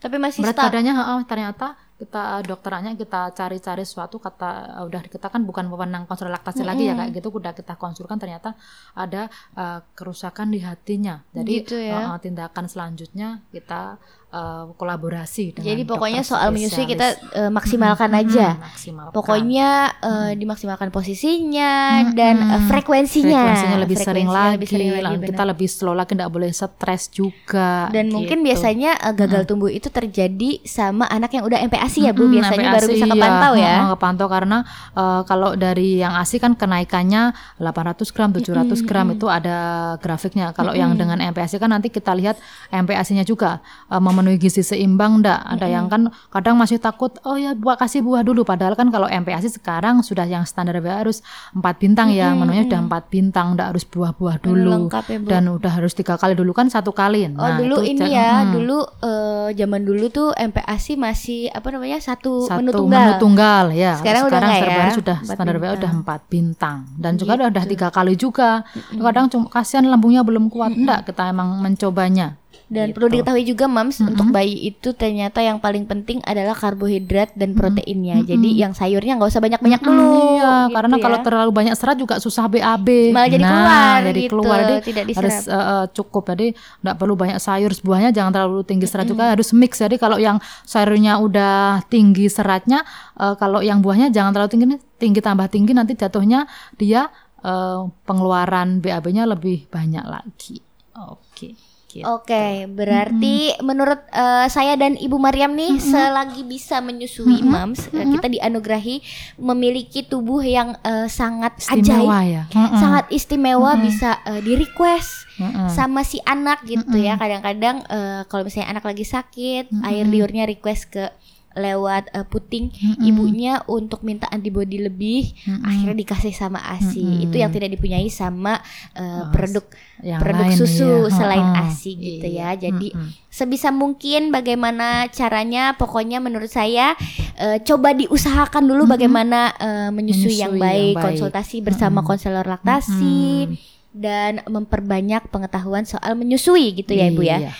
Tapi 0.00 0.16
masih 0.16 0.40
berat 0.40 0.56
stuck. 0.56 0.72
badannya 0.72 0.94
heeh, 0.96 1.20
ternyata 1.28 1.76
kita 2.00 2.40
dokterannya 2.40 2.96
kita 2.96 3.28
cari-cari 3.36 3.84
sesuatu 3.84 4.16
kata 4.16 4.80
udah 4.88 5.04
kita 5.04 5.28
kan 5.28 5.44
bukan 5.44 5.68
wewenang 5.68 6.08
konsul 6.08 6.32
laktasi 6.32 6.64
lagi 6.64 6.88
ya 6.88 6.96
kayak 6.96 7.12
gitu 7.12 7.28
udah 7.28 7.52
kita 7.52 7.76
konsulkan 7.76 8.16
ternyata 8.16 8.56
ada 8.96 9.28
eh, 9.52 9.80
kerusakan 9.92 10.48
di 10.48 10.64
hatinya 10.64 11.20
jadi 11.30 11.52
Gitu 11.60 11.76
ya. 11.76 12.08
eh, 12.08 12.18
tindakan 12.18 12.64
selanjutnya 12.66 13.44
kita 13.52 14.00
eh, 14.30 14.64
kolaborasi 14.72 15.52
dengan 15.52 15.66
Jadi 15.68 15.82
pokoknya 15.84 16.22
soal 16.22 16.50
menyusui 16.50 16.86
kita 16.86 17.06
eh, 17.30 17.50
maksimalkan 17.50 18.08
Hmm, 18.08 18.20
aja. 18.20 18.46
maksimalkan. 18.56 19.12
Pokoknya 19.12 19.68
eh, 19.98 20.30
dimaksimalkan 20.34 20.88
posisinya 20.88 21.72
Hmm, 22.02 22.14
dan 22.14 22.36
hmm. 22.38 22.50
eh, 22.50 22.60
frekuensinya. 22.66 23.42
frekuensinya 23.44 23.78
lebih 23.78 23.96
sering 23.96 24.26
Frekuensinya 24.26 24.38
lagi, 24.40 24.54
lebih 24.56 24.68
sering 24.68 24.88
lagi, 24.88 25.02
lang- 25.02 25.14
benar. 25.16 25.28
kita 25.28 25.42
lebih 25.44 25.68
slow 25.68 25.92
lagi 25.92 26.12
nggak 26.12 26.30
boleh 26.30 26.50
stres 26.50 27.02
juga 27.08 27.90
dan 27.90 28.08
mungkin 28.08 28.38
gitu. 28.38 28.46
biasanya 28.46 28.90
eh, 29.00 29.14
gagal 29.14 29.42
tumbuh 29.44 29.68
itu 29.68 29.88
terjadi 29.88 30.50
sama 30.62 31.06
anak 31.06 31.30
yang 31.30 31.44
udah 31.44 31.58
MPASI 31.62 32.00
ya 32.02 32.12
Bu, 32.12 32.26
biasanya 32.26 32.50
sampai 32.64 32.76
baru 32.76 32.86
bisa 32.88 33.04
iya. 33.04 33.12
kepantau 33.12 33.52
ya. 33.54 33.74
Heeh, 33.76 33.88
kepantau 33.90 34.26
karena 34.28 34.58
eh, 34.92 35.20
kalau 35.24 35.50
dari 35.52 35.90
yang 35.98 36.14
ASI 36.14 36.38
kan 36.38 36.54
kenaikannya 36.54 37.22
800 37.56 37.74
gram, 38.10 38.30
700 38.30 38.46
gram 38.82 39.06
itu 39.10 39.26
ada 39.26 39.56
grafiknya. 39.98 40.52
Kalau 40.52 40.72
yang 40.72 40.94
dengan 40.94 41.18
MPASI 41.20 41.56
kan 41.56 41.70
nanti 41.70 41.88
kita 41.88 42.12
lihat 42.12 42.38
MPASI-nya 42.70 43.22
juga 43.22 43.58
eh, 43.86 43.98
memenuhi 44.20 44.36
gizi 44.38 44.60
seimbang 44.60 45.18
enggak? 45.18 45.40
Ada 45.42 45.66
yang 45.66 45.88
kan 45.88 46.02
kadang 46.28 46.54
masih 46.54 46.76
takut, 46.76 47.16
oh 47.24 47.34
ya 47.34 47.56
buat 47.56 47.76
kasih 47.76 48.00
buah 48.00 48.20
dulu. 48.20 48.44
Padahal 48.44 48.76
kan 48.76 48.88
kalau 48.88 49.08
MPASI 49.08 49.48
sekarang 49.50 50.00
sudah 50.00 50.24
yang 50.24 50.44
standar 50.44 50.76
WA 50.76 51.00
harus 51.00 51.24
empat 51.50 51.80
bintang 51.80 52.12
ya, 52.12 52.30
menunya 52.32 52.68
sudah 52.68 52.80
empat 52.82 53.08
bintang, 53.08 53.56
enggak 53.56 53.72
harus 53.72 53.84
buah-buah 53.84 54.36
dulu. 54.38 54.70
lengkap 54.86 55.04
ya, 55.06 55.18
Bu. 55.18 55.26
Dan 55.26 55.42
udah 55.48 55.72
harus 55.72 55.92
tiga 55.92 56.14
kali 56.14 56.36
dulu 56.36 56.52
kan 56.52 56.68
satu 56.68 56.92
kali. 56.92 57.24
Oh 57.30 57.40
Nah, 57.40 57.56
dulu 57.56 57.80
itu 57.80 57.96
ini 57.96 58.12
ya, 58.12 58.44
mm, 58.44 58.52
dulu 58.52 58.78
eh, 59.00 59.48
zaman 59.54 59.80
dulu 59.80 60.04
tuh 60.08 60.28
MPASI 60.30 60.92
masih 60.94 61.40
apa 61.48 61.68
namanya 61.70 61.96
satu, 61.98 62.44
satu 62.44 62.60
menu 62.60 62.70
tunggal. 62.70 63.00
menu 63.00 63.12
tunggal, 63.16 63.64
ya. 63.72 63.96
Sekarang 63.96 64.22
udah 64.26 64.38
nggak 64.38 64.60
terbaru 64.60 64.84
ya? 64.84 64.92
sudah 64.92 65.16
standar 65.24 65.56
WA 65.56 65.72
udah 65.74 65.90
empat 65.96 66.20
bintang 66.26 66.78
dan 66.94 67.16
juga 67.16 67.32
Gitu. 67.32 67.46
udah 67.48 67.64
tiga 67.64 67.88
kali 67.88 68.14
juga. 68.14 68.50
Kadang 68.90 69.26
cuma 69.28 69.46
kasihan 69.48 69.86
lambungnya 69.86 70.20
belum 70.20 70.48
kuat, 70.48 70.74
enggak 70.74 71.06
kita 71.06 71.30
emang 71.30 71.60
mencobanya. 71.60 72.39
Dan 72.70 72.94
Gitu. 72.94 73.02
perlu 73.02 73.08
diketahui 73.10 73.42
juga 73.42 73.66
Mams 73.66 73.98
untuk 73.98 74.30
bayi 74.30 74.70
itu 74.70 74.94
ternyata 74.94 75.42
yang 75.42 75.58
paling 75.58 75.90
penting 75.90 76.22
adalah 76.22 76.54
karbohidrat 76.54 77.34
dan 77.34 77.58
proteinnya. 77.58 78.22
Jadi 78.22 78.54
yang 78.54 78.78
sayurnya 78.78 79.18
nggak 79.18 79.26
usah 79.26 79.42
banyak-banyak 79.42 79.82
dulu. 79.82 80.38
Iya, 80.38 80.70
gitu 80.70 80.74
karena 80.78 80.94
ya. 80.94 81.02
kalau 81.02 81.18
terlalu 81.18 81.50
banyak 81.50 81.74
serat 81.74 81.98
juga 81.98 82.22
susah 82.22 82.46
BAB. 82.46 83.10
Malah 83.10 83.26
jadi 83.26 83.42
nah, 83.42 83.50
keluar 83.50 83.98
jadi 84.06 84.20
gitu, 84.22 84.30
keluar. 84.30 84.58
Jadi 84.62 84.74
tidak 84.86 85.04
diserap. 85.10 85.18
harus 85.26 85.36
eh, 85.50 85.86
cukup. 85.98 86.22
Jadi 86.30 86.46
enggak 86.54 86.96
perlu 87.02 87.14
banyak 87.18 87.38
sayur. 87.42 87.72
Buahnya 87.82 88.10
jangan 88.14 88.30
terlalu 88.38 88.62
tinggi 88.62 88.86
serat 88.86 89.06
juga, 89.10 89.34
harus 89.34 89.50
mix. 89.50 89.82
Jadi 89.82 89.98
kalau 89.98 90.22
yang 90.22 90.38
sayurnya 90.62 91.18
udah 91.18 91.82
tinggi 91.90 92.30
seratnya, 92.30 92.86
eh, 93.18 93.34
kalau 93.34 93.66
yang 93.66 93.82
buahnya 93.82 94.14
jangan 94.14 94.30
terlalu 94.30 94.50
tinggi, 94.54 94.66
tinggi 95.02 95.18
tambah 95.18 95.50
tinggi 95.50 95.74
nanti 95.74 95.98
jatuhnya 95.98 96.46
dia 96.78 97.10
eh, 97.42 97.82
pengeluaran 98.06 98.78
BAB-nya 98.78 99.26
lebih 99.26 99.66
banyak 99.66 100.06
lagi. 100.06 100.62
Oke. 100.94 101.69
Gitu. 101.90 102.06
Oke, 102.06 102.70
berarti 102.70 103.58
menurut 103.66 103.98
eh, 104.14 104.46
saya 104.46 104.78
dan 104.78 104.94
Ibu 104.94 105.18
Mariam 105.18 105.58
nih 105.58 105.82
selagi 105.82 106.46
bisa 106.46 106.78
menyusui 106.78 107.42
Mams, 107.42 107.90
eh, 107.90 108.06
kita 108.06 108.30
dianugerahi 108.30 109.02
memiliki 109.42 110.06
tubuh 110.06 110.38
yang 110.40 110.78
eh, 110.86 111.10
sangat 111.10 111.58
Istimewa 111.58 112.22
ajaib, 112.22 112.30
ya. 112.30 112.42
Mm-mm. 112.54 112.78
sangat 112.78 113.04
istimewa 113.10 113.70
bisa 113.76 114.22
eh, 114.24 114.40
di 114.40 114.54
request 114.54 115.26
Mm-mm. 115.36 115.68
sama 115.74 116.06
si 116.06 116.22
anak 116.22 116.62
gitu 116.64 116.94
ya. 116.94 117.18
Kadang-kadang 117.18 117.82
eh, 117.90 118.22
kalau 118.30 118.46
misalnya 118.46 118.78
anak 118.78 118.86
lagi 118.86 119.02
sakit, 119.02 119.74
air 119.84 120.06
liurnya 120.06 120.46
request 120.46 120.94
ke 120.94 121.10
lewat 121.58 122.14
eh, 122.14 122.26
puting 122.26 122.70
ibunya 123.02 123.58
untuk 123.66 124.06
minta 124.06 124.30
antibody 124.30 124.78
lebih, 124.78 125.34
akhirnya 125.66 125.96
dikasih 125.98 126.30
sama 126.30 126.62
ASI. 126.62 127.26
Itu 127.26 127.36
yang 127.42 127.50
tidak 127.50 127.74
dipunyai 127.74 128.06
sama 128.06 128.62
eh, 128.94 129.24
produk 129.34 129.66
yang 130.00 130.20
produk 130.20 130.46
lain, 130.48 130.56
susu 130.56 131.06
iya. 131.06 131.12
selain 131.12 131.46
Heeh. 131.46 131.66
ASI 131.66 131.92
gitu 131.98 132.26
ya. 132.30 132.54
Iya, 132.54 132.70
Jadi 132.70 132.88
mm-mm. 132.94 133.10
sebisa 133.28 133.68
mungkin 133.74 134.32
bagaimana 134.32 135.10
caranya 135.12 135.74
pokoknya 135.76 136.22
menurut 136.22 136.48
saya 136.48 136.94
eh, 137.36 137.58
coba 137.66 137.92
diusahakan 137.92 138.64
dulu 138.64 138.86
bagaimana 138.88 139.52
eh, 139.58 139.90
menyusui, 139.90 140.40
yang, 140.40 140.54
Menyusui 140.54 140.54
yang 140.54 140.54
baik, 140.56 140.94
baik. 140.96 141.04
konsultasi 141.04 141.56
bersama 141.60 142.00
konselor 142.06 142.46
laktasi 142.46 143.50
dan 143.90 144.38
memperbanyak 144.46 145.26
pengetahuan 145.34 145.82
soal 145.82 146.14
menyusui 146.14 146.78
gitu 146.78 146.94
ya 146.94 147.10
Ibu 147.10 147.22
ya. 147.26 147.38
Iya. 147.42 147.52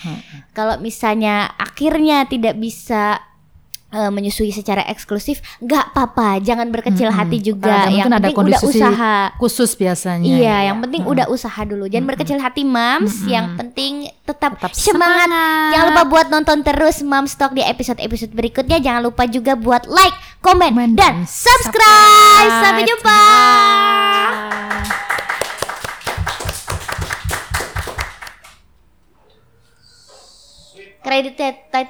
Kalau 0.55 0.79
misalnya 0.79 1.51
akhirnya 1.59 2.23
tidak 2.23 2.55
bisa 2.55 3.19
eh, 3.91 4.11
menyusui 4.11 4.55
secara 4.55 4.81
eksklusif, 4.87 5.43
nggak 5.61 5.93
apa-apa, 5.93 6.41
jangan 6.41 6.71
berkecil 6.71 7.11
hati 7.11 7.37
juga. 7.43 7.85
Yang 7.91 8.07
mungkin 8.07 8.13
ada 8.15 8.27
penting 8.31 8.47
udah 8.47 8.61
usaha. 8.63 9.15
khusus 9.37 9.71
biasanya. 9.77 10.25
Iya, 10.25 10.39
ya. 10.41 10.57
yang 10.71 10.77
penting 10.81 11.03
udah 11.05 11.25
usaha 11.27 11.61
dulu. 11.67 11.85
Jangan 11.91 12.07
berkecil 12.07 12.37
hati, 12.41 12.63
Mams. 12.65 13.27
Yang 13.27 13.59
penting 13.59 13.93
tetap, 14.25 14.57
Tetap 14.57 14.71
semangat. 14.73 15.27
semangat. 15.27 15.71
Jangan 15.75 15.85
lupa 15.91 16.03
buat 16.07 16.27
nonton 16.31 16.57
terus 16.63 16.97
Mams 17.03 17.35
Talk 17.35 17.51
di 17.51 17.61
episode-episode 17.61 18.31
berikutnya. 18.31 18.79
Jangan 18.79 19.01
lupa 19.03 19.27
juga 19.27 19.53
buat 19.59 19.85
like, 19.85 20.15
komen, 20.39 20.71
Komen 20.71 20.95
dan 20.95 21.27
subscribe. 21.27 22.49
Sampai 22.63 22.87
jumpa. 22.87 23.21
Title 31.01 31.87